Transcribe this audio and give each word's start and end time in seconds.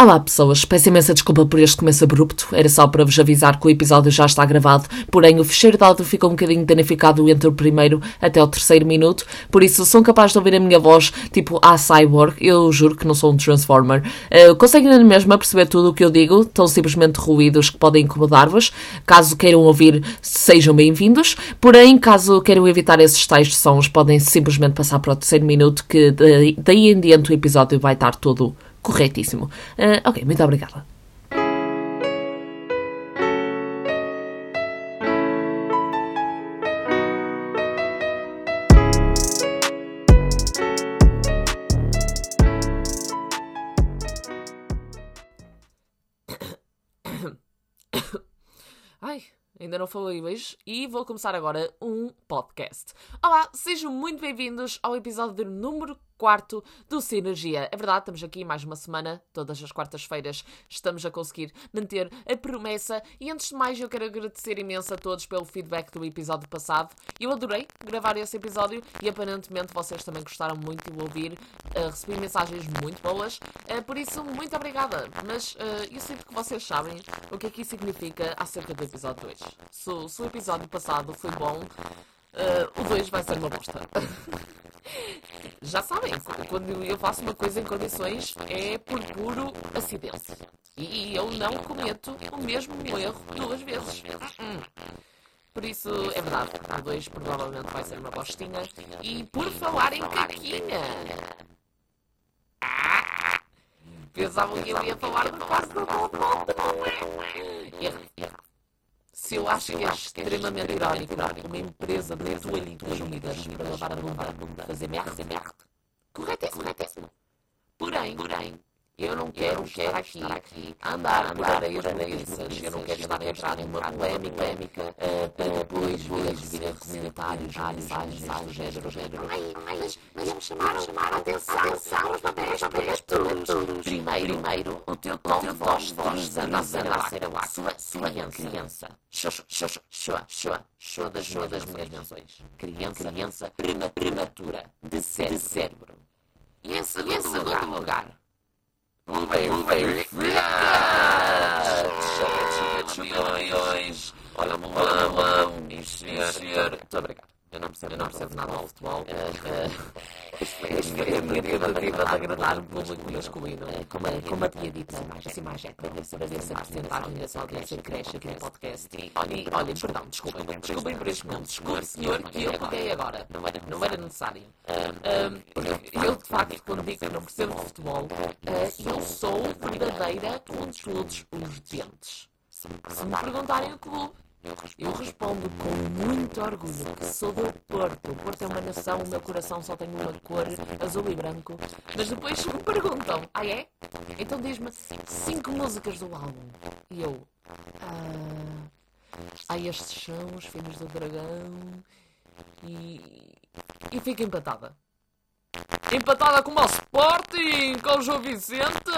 Olá 0.00 0.18
pessoas, 0.18 0.64
peço 0.64 0.88
imensa 0.88 1.12
desculpa 1.12 1.44
por 1.44 1.60
este 1.60 1.76
começo 1.76 2.02
abrupto, 2.02 2.48
era 2.52 2.70
só 2.70 2.86
para 2.86 3.04
vos 3.04 3.18
avisar 3.18 3.60
que 3.60 3.66
o 3.66 3.68
episódio 3.68 4.10
já 4.10 4.24
está 4.24 4.46
gravado, 4.46 4.88
porém 5.10 5.38
o 5.38 5.44
fecheiro 5.44 5.76
de 5.76 5.84
áudio 5.84 6.06
ficou 6.06 6.30
um 6.30 6.32
bocadinho 6.32 6.64
danificado 6.64 7.28
entre 7.28 7.46
o 7.46 7.52
primeiro 7.52 8.00
até 8.18 8.42
o 8.42 8.46
terceiro 8.46 8.86
minuto, 8.86 9.26
por 9.50 9.62
isso 9.62 9.84
são 9.84 10.02
capazes 10.02 10.32
de 10.32 10.38
ouvir 10.38 10.54
a 10.54 10.58
minha 10.58 10.78
voz 10.78 11.12
tipo 11.30 11.60
a 11.60 11.76
cyborg, 11.76 12.34
eu 12.40 12.72
juro 12.72 12.96
que 12.96 13.06
não 13.06 13.12
sou 13.12 13.30
um 13.30 13.36
transformer. 13.36 14.02
Uh, 14.30 14.56
conseguem 14.56 14.88
na 14.88 15.04
mesma 15.04 15.36
perceber 15.36 15.66
tudo 15.66 15.90
o 15.90 15.92
que 15.92 16.02
eu 16.02 16.10
digo, 16.10 16.40
estão 16.40 16.66
simplesmente 16.66 17.18
ruídos 17.18 17.68
que 17.68 17.76
podem 17.76 18.04
incomodar-vos, 18.04 18.72
caso 19.04 19.36
queiram 19.36 19.60
ouvir 19.60 20.02
sejam 20.22 20.74
bem-vindos, 20.74 21.36
porém 21.60 21.98
caso 21.98 22.40
queiram 22.40 22.66
evitar 22.66 23.00
esses 23.00 23.26
tais 23.26 23.54
sons 23.54 23.86
podem 23.86 24.18
simplesmente 24.18 24.72
passar 24.72 24.98
para 24.98 25.12
o 25.12 25.16
terceiro 25.16 25.44
minuto 25.44 25.84
que 25.86 26.10
daí 26.56 26.88
em 26.88 26.98
diante 26.98 27.30
o 27.30 27.34
episódio 27.34 27.78
vai 27.78 27.92
estar 27.92 28.14
todo 28.14 28.56
corretíssimo. 28.82 29.44
Uh, 29.78 30.00
ok, 30.08 30.24
muito 30.24 30.42
obrigada. 30.42 30.86
Ai, 49.00 49.22
ainda 49.58 49.78
não 49.78 49.86
falei 49.86 50.20
e 50.66 50.86
vou 50.86 51.06
começar 51.06 51.34
agora 51.34 51.72
um 51.80 52.10
podcast. 52.28 52.92
Olá, 53.24 53.48
sejam 53.54 53.90
muito 53.90 54.20
bem-vindos 54.20 54.78
ao 54.82 54.94
episódio 54.94 55.44
número 55.44 55.98
quarto 56.20 56.62
do 56.86 57.00
Sinergia. 57.00 57.66
É 57.72 57.76
verdade, 57.78 58.00
estamos 58.00 58.22
aqui 58.22 58.44
mais 58.44 58.62
uma 58.62 58.76
semana, 58.76 59.22
todas 59.32 59.62
as 59.62 59.72
quartas-feiras 59.72 60.44
estamos 60.68 61.06
a 61.06 61.10
conseguir 61.10 61.50
manter 61.72 62.12
a 62.30 62.36
promessa. 62.36 63.02
E 63.18 63.30
antes 63.30 63.48
de 63.48 63.54
mais, 63.54 63.80
eu 63.80 63.88
quero 63.88 64.04
agradecer 64.04 64.58
imenso 64.58 64.92
a 64.92 64.98
todos 64.98 65.24
pelo 65.24 65.46
feedback 65.46 65.90
do 65.90 66.04
episódio 66.04 66.46
passado. 66.46 66.94
Eu 67.18 67.32
adorei 67.32 67.66
gravar 67.82 68.18
esse 68.18 68.36
episódio 68.36 68.82
e 69.02 69.08
aparentemente 69.08 69.72
vocês 69.72 70.04
também 70.04 70.22
gostaram 70.22 70.56
muito 70.56 70.90
de 70.90 71.02
ouvir. 71.02 71.38
Uh, 71.74 71.88
recebi 71.88 72.20
mensagens 72.20 72.66
muito 72.82 73.00
boas, 73.00 73.38
uh, 73.38 73.82
por 73.86 73.96
isso, 73.96 74.22
muito 74.22 74.54
obrigada. 74.54 75.08
Mas 75.26 75.54
uh, 75.54 75.58
eu 75.90 76.00
sinto 76.00 76.26
que 76.26 76.34
vocês 76.34 76.62
sabem 76.62 77.00
o 77.30 77.38
que 77.38 77.46
é 77.46 77.50
que 77.50 77.62
isso 77.62 77.70
significa 77.70 78.34
acerca 78.36 78.74
do 78.74 78.84
episódio 78.84 79.22
2. 79.22 79.38
Se, 79.70 80.08
se 80.14 80.22
o 80.22 80.26
episódio 80.26 80.68
passado 80.68 81.14
foi 81.14 81.30
bom, 81.30 81.60
o 82.78 82.88
2 82.90 83.08
vai 83.08 83.22
ser 83.22 83.38
uma 83.38 83.48
bosta. 83.48 83.80
Já 85.62 85.82
sabem, 85.82 86.12
quando 86.48 86.84
eu 86.84 86.98
faço 86.98 87.22
uma 87.22 87.34
coisa 87.34 87.60
em 87.60 87.64
condições 87.64 88.34
é 88.48 88.78
por 88.78 89.02
puro 89.04 89.52
acidente. 89.74 90.32
E 90.76 91.14
eu 91.14 91.30
não 91.32 91.54
cometo 91.58 92.16
o 92.32 92.38
mesmo 92.38 92.74
erro 92.98 93.20
duas 93.36 93.60
vezes. 93.60 94.02
Hum. 94.38 94.60
Por 95.52 95.64
isso, 95.64 95.90
é 96.14 96.22
verdade, 96.22 96.50
o 96.78 96.82
2 96.82 97.08
provavelmente 97.08 97.72
vai 97.72 97.84
ser 97.84 97.98
uma 97.98 98.10
bostinha. 98.10 98.62
E 99.02 99.24
por 99.24 99.50
falar 99.50 99.92
em 99.92 100.00
caquinha. 100.00 100.80
Ah, 102.62 103.40
pensavam 104.12 104.62
que 104.62 104.70
eu 104.70 104.82
ia 104.84 104.96
falar 104.96 105.30
de 105.30 105.38
quase 105.38 105.72
do 105.72 105.80
não 105.80 107.22
é? 107.24 107.84
Erro. 107.84 108.00
Se 109.22 109.34
eu 109.36 109.46
acho 109.46 109.76
que 109.76 109.84
é 109.84 109.88
extremamente 109.92 110.72
irónico 110.72 111.14
uma 111.46 111.58
empresa 111.58 112.16
de 112.16 112.40
toalhitas 112.40 113.00
úmidas 113.00 113.46
para 113.48 113.68
lavar 113.68 113.92
a 113.92 114.32
bunda 114.32 114.64
fazer 114.64 114.88
merda, 114.88 115.54
corretíssimo. 116.10 117.10
Porém, 117.76 118.16
porém, 118.16 118.58
eu 119.04 119.16
não 119.16 119.30
quero, 119.30 119.62
quero 119.64 119.98
estar 120.00 120.32
aqui 120.32 120.76
a 120.82 120.94
andar 120.94 121.34
por 121.34 121.44
areias 121.44 121.84
moviças. 121.84 122.62
Eu 122.62 122.70
não 122.70 122.82
quero 122.82 123.00
estar 123.00 123.20
a 123.20 123.24
entrar 123.24 123.56
numa 123.56 123.80
polémica 123.92 124.82
uh, 124.82 125.30
para 125.30 125.48
depois 125.48 126.02
vir 126.02 126.66
a 126.66 126.74
comentários, 126.74 127.56
mensagens 127.56 128.44
do 128.44 128.52
género, 128.52 128.90
género. 128.90 129.26
Ai, 129.30 129.54
mas, 129.64 129.98
mas 130.14 130.32
me 130.34 130.40
chamaram, 130.40 130.80
chamaram 130.80 131.16
a 131.16 131.20
atenção, 131.20 131.58
atenção, 131.58 132.12
os 132.12 132.20
papéis, 132.20 132.60
papéis, 132.60 133.00
todos. 133.00 133.84
Primeiro, 133.84 134.38
primeiro, 134.38 134.82
o 134.86 134.96
teu 134.96 135.18
tom 135.18 135.40
de 135.40 135.48
voz, 135.48 135.90
voz, 135.92 136.36
anda 136.36 136.58
a 136.58 136.62
ser 136.62 136.86
a 136.86 137.46
sua, 137.46 137.74
sua 137.78 138.10
criança. 138.10 138.88
Xoxa, 139.10 139.44
xoxa, 139.48 139.80
xoxa, 139.88 140.64
xoxa 140.78 141.10
das, 141.10 141.64
minhas 141.64 141.88
menções. 141.88 142.42
Criança, 142.58 143.04
criança 143.04 143.52
prematura, 143.94 144.64
de 144.82 145.00
cérebro. 145.00 145.94
E 146.62 146.76
em 146.76 146.82
segundo 146.82 147.74
lugar, 147.74 148.19
Tabii. 156.90 157.14
Eu 157.52 157.58
não 157.58 157.68
percebo, 157.68 157.94
eu 157.94 157.98
não 157.98 158.06
percebo 158.06 158.36
nada 158.36 158.52
de 158.52 158.68
futebol. 158.68 159.04
A 160.40 161.22
minha 161.22 161.42
tentativa 161.42 162.04
de 162.04 162.10
agradar 162.14 162.58
o 162.58 162.62
público 162.62 163.12
masculino. 163.12 163.66
Como, 163.88 164.22
como 164.22 164.44
eu 164.44 164.50
tinha 164.50 164.70
dito, 164.70 164.94
assim 165.26 165.40
mais 165.40 165.64
é 165.64 165.72
para 165.72 165.88
ver 165.90 166.04
se 166.04 166.14
a 166.14 166.56
porcentagem 166.56 167.14
dessa 167.14 167.40
audiência 167.40 167.82
cresce 167.82 168.16
aqui 168.16 168.28
no 168.28 168.34
podcast. 168.36 168.88
E 168.96 169.12
olha, 169.52 169.74
perdão, 169.74 170.06
desculpem, 170.08 170.60
desculpem 170.60 170.96
por 170.96 171.08
este 171.08 171.26
nome. 171.26 171.42
Desculpe, 171.42 171.84
senhor, 171.84 172.22
que 172.22 172.44
eu 172.44 172.52
peguei 172.52 172.92
agora. 172.92 173.26
Não 173.68 173.84
era 173.84 173.96
necessário. 173.96 174.42
Eu, 175.92 176.16
de 176.16 176.24
facto, 176.28 176.62
quando 176.64 176.84
digo 176.84 177.00
que 177.00 177.08
não 177.08 177.20
percebo 177.20 177.54
de 177.56 177.62
futebol, 177.62 178.08
eu 178.86 179.00
sou 179.00 179.42
verdadeira 179.60 180.40
com 180.46 180.70
todos 180.70 181.26
os 181.32 181.60
dentes. 181.60 182.28
Se 182.48 182.68
me 182.68 183.16
perguntarem 183.16 183.72
o 183.74 183.78
clube, 183.78 184.12
eu 184.78 184.92
respondo 184.92 185.50
com 185.50 186.04
muito 186.04 186.40
orgulho 186.40 186.96
que 186.96 187.04
sou 187.04 187.30
do 187.32 187.52
Porto. 187.66 188.10
O 188.10 188.16
Porto 188.16 188.42
é 188.42 188.46
uma 188.46 188.60
nação, 188.62 189.02
o 189.02 189.08
meu 189.08 189.20
coração 189.20 189.62
só 189.62 189.76
tem 189.76 189.88
uma 189.88 190.12
cor, 190.20 190.46
azul 190.80 191.04
e 191.10 191.14
branco. 191.14 191.58
Mas 191.94 192.08
depois 192.08 192.46
me 192.46 192.58
perguntam, 192.64 193.22
ah 193.34 193.46
é? 193.46 193.66
Então 194.18 194.40
diz-me 194.40 194.70
cinco 195.06 195.50
músicas 195.50 195.98
do 195.98 196.14
álbum. 196.14 196.48
E 196.90 197.02
eu, 197.02 197.26
ah, 197.82 198.68
ah 199.50 199.58
estes 199.58 200.04
são 200.04 200.36
os 200.36 200.46
Filhos 200.46 200.76
do 200.76 200.86
Dragão. 200.86 201.84
E, 202.64 203.34
e 203.92 204.00
fico 204.00 204.22
empatada. 204.22 204.74
Empatada 205.92 206.42
com 206.42 206.52
o 206.52 206.64
Sporting, 206.64 207.78
com 207.82 207.98
o 207.98 208.02
João 208.02 208.20
Vicente. 208.20 208.90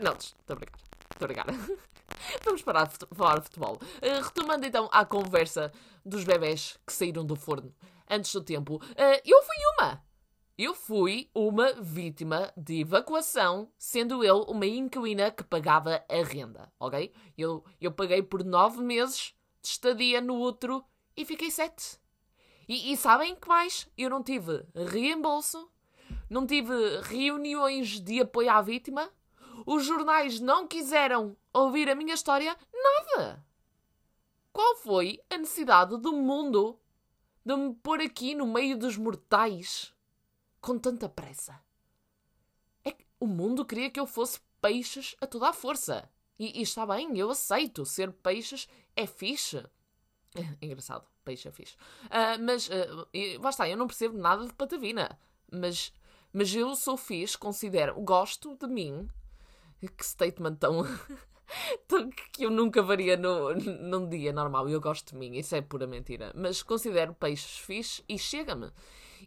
Não, 0.00 0.12
estou 0.12 0.54
a 0.54 0.54
brincar. 0.54 0.78
Estou 1.10 1.24
a 1.24 1.26
brincar. 1.26 1.46
Vamos 2.44 2.62
parar 2.62 2.86
de 2.86 2.96
falar 3.14 3.38
de 3.38 3.44
futebol. 3.44 3.74
Uh, 3.74 4.22
retomando 4.22 4.66
então 4.66 4.88
à 4.92 5.04
conversa 5.04 5.72
dos 6.04 6.24
bebés 6.24 6.78
que 6.86 6.92
saíram 6.92 7.24
do 7.24 7.36
forno 7.36 7.74
antes 8.08 8.32
do 8.32 8.42
tempo. 8.42 8.76
Uh, 8.76 9.20
eu 9.24 9.42
fui 9.42 9.56
uma! 9.76 10.02
Eu 10.58 10.74
fui 10.74 11.30
uma 11.34 11.72
vítima 11.72 12.52
de 12.54 12.80
evacuação, 12.80 13.72
sendo 13.78 14.22
eu 14.22 14.42
uma 14.42 14.66
inquilina 14.66 15.30
que 15.30 15.42
pagava 15.42 16.04
a 16.06 16.22
renda, 16.22 16.70
ok? 16.78 17.10
Eu, 17.38 17.64
eu 17.80 17.90
paguei 17.90 18.22
por 18.22 18.44
nove 18.44 18.82
meses 18.82 19.32
de 19.62 19.68
estadia 19.68 20.20
no 20.20 20.34
outro 20.36 20.84
e 21.16 21.24
fiquei 21.24 21.50
sete. 21.50 21.98
E, 22.68 22.92
e 22.92 22.96
sabem 22.98 23.34
que 23.36 23.48
mais? 23.48 23.88
Eu 23.96 24.10
não 24.10 24.22
tive 24.22 24.62
reembolso, 24.74 25.66
não 26.28 26.46
tive 26.46 26.74
reuniões 27.04 27.98
de 27.98 28.20
apoio 28.20 28.50
à 28.50 28.60
vítima, 28.60 29.10
os 29.66 29.84
jornais 29.84 30.40
não 30.40 30.66
quiseram 30.66 31.36
ouvir 31.52 31.88
a 31.88 31.94
minha 31.94 32.14
história, 32.14 32.56
nada. 32.72 33.44
Qual 34.52 34.76
foi 34.76 35.20
a 35.30 35.38
necessidade 35.38 35.96
do 35.98 36.12
mundo 36.12 36.78
de 37.44 37.56
me 37.56 37.74
pôr 37.74 38.00
aqui 38.00 38.34
no 38.34 38.46
meio 38.46 38.76
dos 38.76 38.96
mortais 38.96 39.94
com 40.60 40.78
tanta 40.78 41.08
pressa? 41.08 41.60
É 42.84 42.90
que 42.90 43.06
o 43.18 43.26
mundo 43.26 43.64
queria 43.64 43.90
que 43.90 44.00
eu 44.00 44.06
fosse 44.06 44.40
peixes 44.60 45.14
a 45.20 45.26
toda 45.26 45.48
a 45.48 45.52
força. 45.52 46.10
E, 46.38 46.58
e 46.58 46.62
está 46.62 46.84
bem, 46.86 47.16
eu 47.16 47.30
aceito. 47.30 47.84
Ser 47.84 48.12
peixes 48.12 48.68
é 48.96 49.06
fixe. 49.06 49.64
engraçado, 50.60 51.06
peixe 51.24 51.48
é 51.48 51.52
fixe. 51.52 51.76
Uh, 52.06 52.42
mas, 52.42 52.68
uh, 52.68 53.48
está, 53.48 53.68
eu 53.68 53.76
não 53.76 53.86
percebo 53.86 54.18
nada 54.18 54.46
de 54.46 54.52
patavina. 54.54 55.18
Mas, 55.52 55.92
mas 56.32 56.54
eu 56.54 56.74
sou 56.74 56.96
fixe, 56.96 57.36
considero, 57.38 58.00
gosto 58.00 58.56
de 58.56 58.66
mim 58.66 59.08
que 59.88 60.04
statement 60.04 60.56
tão. 60.56 60.84
que 62.32 62.44
eu 62.44 62.50
nunca 62.50 62.82
varia 62.82 63.16
no, 63.16 63.54
num 63.54 64.08
dia 64.08 64.32
normal. 64.32 64.68
Eu 64.68 64.80
gosto 64.80 65.10
de 65.10 65.16
mim, 65.16 65.36
isso 65.36 65.54
é 65.54 65.60
pura 65.60 65.86
mentira. 65.86 66.32
Mas 66.34 66.62
considero 66.62 67.14
peixes 67.14 67.58
fixe 67.58 68.04
e 68.08 68.18
chega-me. 68.18 68.70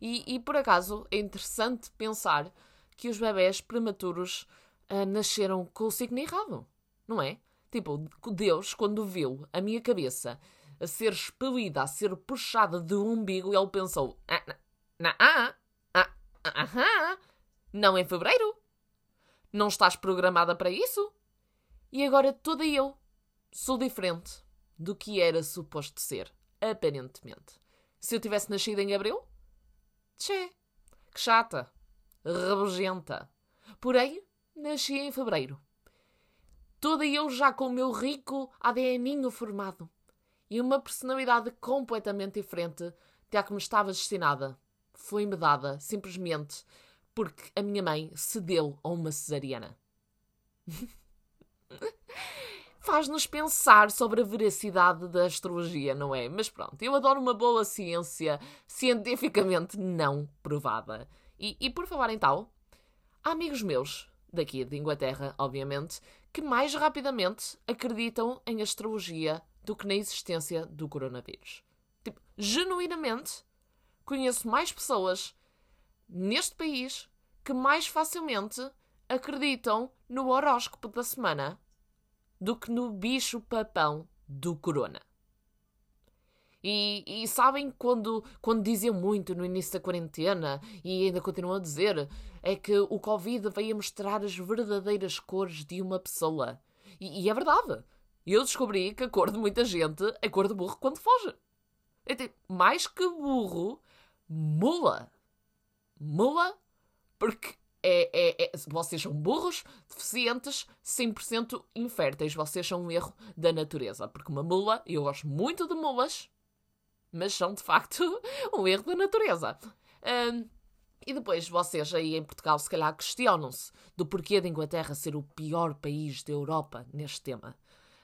E, 0.02 0.36
e, 0.36 0.40
por 0.40 0.56
acaso 0.56 1.06
é 1.12 1.18
interessante 1.18 1.92
pensar 1.92 2.52
que 2.98 3.10
os 3.10 3.18
bebés 3.18 3.62
prematuros 3.62 4.48
uh, 4.90 5.06
nasceram 5.06 5.66
com 5.66 5.86
o 5.86 5.92
signo 5.92 6.20
errado, 6.20 6.66
não 7.08 7.22
é? 7.22 7.38
Tipo, 7.72 8.08
Deus, 8.32 8.74
quando 8.74 9.06
viu 9.06 9.48
a 9.52 9.60
minha 9.60 9.82
cabeça 9.82 10.40
a 10.80 10.88
ser 10.88 11.14
expelida, 11.14 11.84
a 11.84 11.88
ser 11.88 12.16
puxada 12.16 12.80
do 12.80 13.06
umbigo, 13.06 13.54
ele 13.54 13.68
pensou: 13.68 14.20
ah, 14.28 14.44
ah, 14.48 15.16
ah, 15.20 15.56
ah, 15.94 16.10
ah, 16.44 16.70
ah, 16.76 17.18
não 17.72 17.98
em 17.98 18.06
fevereiro, 18.06 18.56
Não 19.54 19.68
estás 19.68 19.96
programada 19.96 20.56
para 20.56 20.72
isso? 20.72 21.14
E 21.92 22.04
agora 22.04 22.34
toda 22.34 22.66
eu 22.66 22.98
sou 23.52 23.78
diferente 23.78 24.44
do 24.80 24.96
que 24.96 25.22
era 25.22 25.44
suposto 25.44 26.02
ser, 26.02 26.34
aparentemente. 26.60 27.62
Se 28.00 28.16
eu 28.16 28.20
tivesse 28.20 28.50
nascido 28.50 28.80
em 28.80 28.96
abril? 28.96 29.22
Tchê, 30.18 30.52
que 31.14 31.20
chata, 31.20 31.72
rabugenta. 32.26 33.30
Porém, 33.80 34.24
nasci 34.56 34.98
em 34.98 35.12
fevereiro. 35.12 35.62
Toda 36.80 37.06
eu 37.06 37.30
já 37.30 37.54
com 37.54 37.68
o 37.68 37.72
meu 37.72 37.92
rico 37.92 38.52
ADNinho 38.60 39.30
formado 39.30 39.88
e 40.50 40.60
uma 40.60 40.82
personalidade 40.82 41.52
completamente 41.62 42.42
diferente 42.42 42.92
da 43.30 43.44
que 43.44 43.54
me 43.54 43.60
estava 43.60 43.92
destinada. 43.92 44.60
Foi-me 44.96 45.36
dada 45.36 45.80
simplesmente 45.80 46.66
porque 47.14 47.52
a 47.56 47.62
minha 47.62 47.84
mãe 47.84 48.12
cedeu 48.16 48.78
a 48.84 48.90
uma 48.90 49.12
cesariana. 49.12 49.78
Faz-nos 52.80 53.26
pensar 53.26 53.90
sobre 53.90 54.22
a 54.22 54.26
veracidade 54.26 55.08
da 55.08 55.26
astrologia, 55.26 55.96
não 55.96 56.14
é? 56.14 56.28
Mas 56.28 56.50
pronto, 56.50 56.82
eu 56.82 56.94
adoro 56.94 57.20
uma 57.20 57.34
boa 57.34 57.64
ciência 57.64 58.40
cientificamente 58.68 59.78
não 59.80 60.28
provada. 60.42 61.08
E, 61.40 61.56
e 61.62 61.70
por 61.70 61.88
falar 61.88 62.10
em 62.10 62.20
tal, 62.20 62.54
há 63.24 63.32
amigos 63.32 63.62
meus, 63.62 64.10
daqui 64.32 64.66
de 64.66 64.76
Inglaterra, 64.76 65.34
obviamente, 65.38 66.02
que 66.34 66.42
mais 66.42 66.76
rapidamente 66.76 67.58
acreditam 67.66 68.42
em 68.46 68.62
astrologia 68.62 69.42
do 69.64 69.76
que 69.76 69.88
na 69.88 69.96
existência 69.96 70.66
do 70.66 70.90
coronavírus. 70.90 71.64
Tipo, 72.04 72.20
genuinamente, 72.38 73.46
conheço 74.04 74.48
mais 74.48 74.74
pessoas 74.74 75.34
neste 76.08 76.56
país 76.56 77.10
que 77.44 77.54
mais 77.54 77.88
facilmente 77.88 78.62
acreditam 79.08 79.92
no 80.08 80.30
horóscopo 80.30 80.88
da 80.88 81.04
semana 81.04 81.60
do 82.40 82.56
que 82.56 82.72
no 82.72 82.92
bicho 82.92 83.42
papão 83.42 84.08
do 84.28 84.56
corona. 84.56 85.02
E, 86.64 87.04
e, 87.06 87.28
sabem 87.28 87.70
quando, 87.72 88.24
quando 88.42 88.64
diziam 88.64 88.96
muito 88.96 89.36
no 89.36 89.44
início 89.44 89.74
da 89.74 89.80
quarentena, 89.82 90.62
e 90.84 91.08
ainda 91.08 91.20
continuam 91.20 91.56
a 91.56 91.60
dizer, 91.60 92.08
é 92.42 92.56
que 92.56 92.78
o 92.80 93.00
Covid 93.00 93.50
veio 93.50 93.76
mostrar 93.76 94.24
as 94.24 94.36
verdadeiras 94.36 95.20
cores 95.20 95.66
de 95.66 95.82
uma 95.82 96.00
pessoa. 96.00 96.60
E, 97.02 97.24
e 97.24 97.30
é 97.30 97.34
verdade. 97.34 97.84
Eu 98.26 98.42
descobri 98.42 98.94
que 98.94 99.04
a 99.04 99.10
cor 99.10 99.30
de 99.30 99.38
muita 99.38 99.66
gente 99.66 100.04
é 100.22 100.30
cor 100.30 100.48
de 100.48 100.54
burro 100.54 100.78
quando 100.78 100.98
foge. 100.98 101.36
É 102.06 102.16
tipo, 102.16 102.36
mais 102.48 102.88
que 102.88 103.06
burro, 103.10 103.82
mula. 104.30 105.12
Mula, 106.04 106.58
porque 107.18 107.56
é, 107.82 108.10
é, 108.14 108.44
é, 108.46 108.52
vocês 108.68 109.02
são 109.02 109.12
burros, 109.12 109.64
deficientes, 109.90 110.66
100% 110.84 111.64
inférteis. 111.76 112.34
Vocês 112.34 112.66
são 112.66 112.84
um 112.84 112.92
erro 112.92 113.14
da 113.36 113.52
natureza. 113.52 114.08
Porque 114.08 114.32
uma 114.32 114.42
mula, 114.42 114.82
eu 114.86 115.04
gosto 115.04 115.28
muito 115.28 115.68
de 115.68 115.76
mulas, 115.76 116.30
mas 117.12 117.34
são 117.34 117.54
de 117.54 117.62
facto 117.62 118.04
um 118.58 118.68
erro 118.68 118.84
da 118.84 118.96
natureza. 118.96 119.58
Um, 120.32 120.48
e 121.06 121.14
depois 121.14 121.50
vocês 121.50 121.94
aí 121.94 122.16
em 122.16 122.24
Portugal 122.24 122.58
se 122.58 122.70
calhar 122.70 122.96
questionam-se 122.96 123.74
do 123.98 124.06
porquê 124.06 124.40
de 124.40 124.48
Inglaterra 124.48 124.96
ser 124.96 125.16
o 125.18 125.24
pior 125.24 125.74
país 125.76 126.24
da 126.24 126.32
Europa 126.32 126.86
neste 126.94 127.22
tema. 127.22 127.58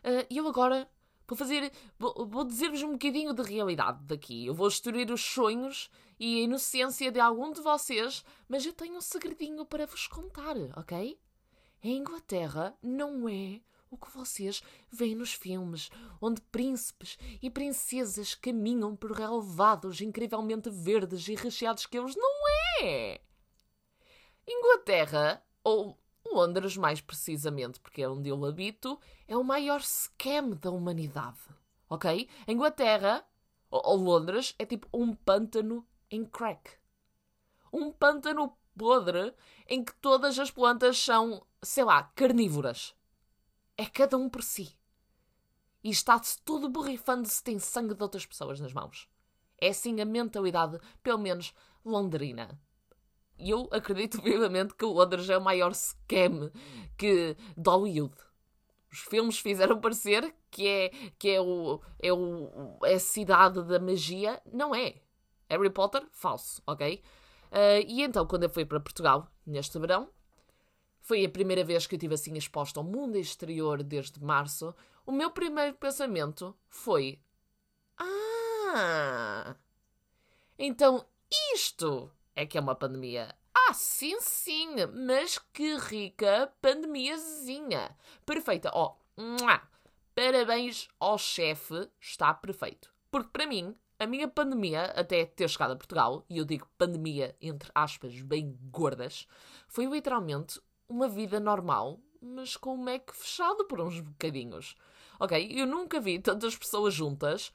Uh, 0.04 0.28
e 0.30 0.38
eu 0.38 0.48
agora 0.48 0.90
fazer. 1.36 1.72
Vou, 1.98 2.28
vou 2.28 2.44
dizer-vos 2.44 2.82
um 2.84 2.94
bocadinho 2.94 3.34
de 3.34 3.44
realidade 3.44 4.04
daqui. 4.04 4.46
Eu 4.46 4.54
vou 4.54 4.68
destruir 4.68 5.12
os 5.12 5.22
sonhos 5.22 5.90
e 6.20 6.40
a 6.40 6.44
inocência 6.44 7.12
de 7.12 7.20
algum 7.20 7.52
de 7.52 7.62
vocês, 7.62 8.24
mas 8.48 8.66
eu 8.66 8.74
tenho 8.74 8.98
um 8.98 9.02
segredinho 9.02 9.66
para 9.66 9.86
vos 9.86 10.08
contar, 10.08 10.56
ok? 10.76 11.20
A 11.84 11.88
Inglaterra 11.88 12.78
não 12.84 13.30
é 13.30 13.62
o 13.90 13.98
que 13.98 14.12
vocês 14.12 14.62
veem 14.92 15.16
nos 15.16 15.34
filmes, 15.34 15.90
onde 16.22 16.42
príncipes 16.42 17.18
e 17.42 17.50
princesas 17.50 18.36
caminham 18.36 18.96
por 18.96 19.12
relevados 19.12 20.02
incrivelmente 20.02 20.70
verdes 20.70 21.28
e 21.28 21.36
recheados 21.36 21.86
que 21.86 21.98
eles 21.98 22.16
não 22.16 22.32
é. 22.84 23.22
Inglaterra, 24.48 25.44
ou 25.64 25.98
Londres 26.26 26.78
mais 26.78 27.02
precisamente, 27.02 27.80
porque 27.80 28.02
é 28.02 28.10
onde 28.10 28.30
eu 28.30 28.46
habito, 28.46 29.00
é 29.28 29.36
o 29.36 29.44
maior 29.44 29.82
scam 29.82 30.52
da 30.52 30.70
humanidade. 30.70 31.40
Ok? 31.90 32.30
A 32.46 32.52
Inglaterra, 32.52 33.26
ou 33.72 33.96
Londres, 33.96 34.54
é 34.60 34.66
tipo 34.66 34.88
um 34.94 35.14
pântano 35.14 35.88
em 36.10 36.26
crack. 36.26 36.72
Um 37.72 37.92
pântano 37.92 38.58
podre 38.78 39.34
em 39.68 39.84
que 39.84 39.94
todas 39.96 40.40
as 40.40 40.50
plantas 40.50 40.98
são, 40.98 41.46
sei 41.62 41.84
lá, 41.84 42.04
carnívoras. 42.16 42.96
É 43.78 43.86
cada 43.86 44.18
um 44.18 44.30
por 44.30 44.44
si. 44.44 44.76
E 45.84 45.90
está-se 45.90 46.42
tudo 46.44 46.70
borrifando 46.70 47.28
se 47.28 47.44
tem 47.44 47.60
sangue 47.60 47.94
de 47.94 48.04
outras 48.04 48.26
pessoas 48.26 48.60
nas 48.60 48.74
mãos. 48.74 49.08
É 49.58 49.70
assim 49.70 50.00
a 50.02 50.06
mentalidade, 50.06 50.80
pelo 51.02 51.20
menos, 51.20 51.54
londrina. 51.86 52.60
E 53.38 53.50
eu 53.52 53.70
acredito 53.72 54.20
vivamente 54.24 54.74
que 54.74 54.86
Londres 54.86 55.30
é 55.30 55.38
o 55.38 55.42
maior 55.42 55.74
scam 55.74 56.52
que 56.98 57.36
de 57.58 57.70
Hollywood. 57.70 58.16
Os 58.92 59.00
filmes 59.00 59.40
fizeram 59.40 59.80
parecer 59.80 60.36
que 60.50 60.68
é, 60.68 60.90
que 61.18 61.30
é, 61.30 61.42
o, 61.42 61.80
é, 62.00 62.12
o, 62.12 62.80
é 62.84 62.96
a 62.96 63.00
cidade 63.00 63.62
da 63.64 63.80
magia. 63.80 64.42
Não 64.52 64.74
é. 64.74 64.96
Harry 65.50 65.70
Potter, 65.70 66.08
falso, 66.12 66.62
ok? 66.68 67.04
Uh, 67.52 67.84
e 67.88 68.04
então, 68.04 68.26
quando 68.28 68.44
eu 68.44 68.50
fui 68.50 68.66
para 68.66 68.80
Portugal, 68.80 69.28
neste 69.46 69.80
verão, 69.80 70.10
foi 71.02 71.26
a 71.26 71.30
primeira 71.30 71.64
vez 71.64 71.88
que 71.88 71.96
eu 71.96 71.98
estive 71.98 72.14
assim 72.14 72.38
exposta 72.38 72.80
ao 72.80 72.84
mundo 72.84 73.18
exterior 73.18 73.82
desde 73.82 74.24
março. 74.24 74.76
O 75.06 75.12
meu 75.12 75.32
primeiro 75.32 75.74
pensamento 75.76 76.56
foi: 76.68 77.20
Ah! 77.98 79.56
Então 80.58 81.06
isto 81.54 82.12
é 82.36 82.46
que 82.46 82.58
é 82.58 82.62
uma 82.62 82.76
pandemia. 82.76 83.36
Ah, 83.54 83.74
sim, 83.74 84.20
sim, 84.20 84.76
mas 84.94 85.38
que 85.52 85.78
rica 85.78 86.54
pandemiazinha. 86.62 87.98
Perfeita. 88.26 88.72
Ó, 88.74 88.96
oh, 89.18 89.60
parabéns 90.14 90.88
ao 91.00 91.18
chefe, 91.18 91.90
está 92.00 92.34
perfeito. 92.34 92.94
Porque 93.10 93.30
para 93.32 93.48
mim, 93.48 93.76
a 94.00 94.08
minha 94.08 94.28
pandemia, 94.28 94.86
até 94.96 95.26
ter 95.26 95.50
chegado 95.50 95.74
a 95.74 95.76
Portugal, 95.76 96.26
e 96.30 96.38
eu 96.38 96.46
digo 96.46 96.68
pandemia 96.78 97.36
entre 97.42 97.70
aspas 97.76 98.22
bem 98.22 98.58
gordas, 98.72 99.28
foi 99.68 99.86
literalmente 99.86 100.60
uma 100.88 101.08
vida 101.10 101.40
normal, 101.40 102.00
mas 102.22 102.56
com 102.56 102.74
o 102.74 102.78
Mac 102.78 103.12
fechado 103.12 103.66
por 103.66 103.82
uns 103.82 104.00
bocadinhos. 104.00 104.76
Ok? 105.20 105.52
Eu 105.54 105.68
nunca 105.68 106.00
vi 106.00 106.18
tantas 106.18 106.56
pessoas 106.56 106.94
juntas 106.94 107.54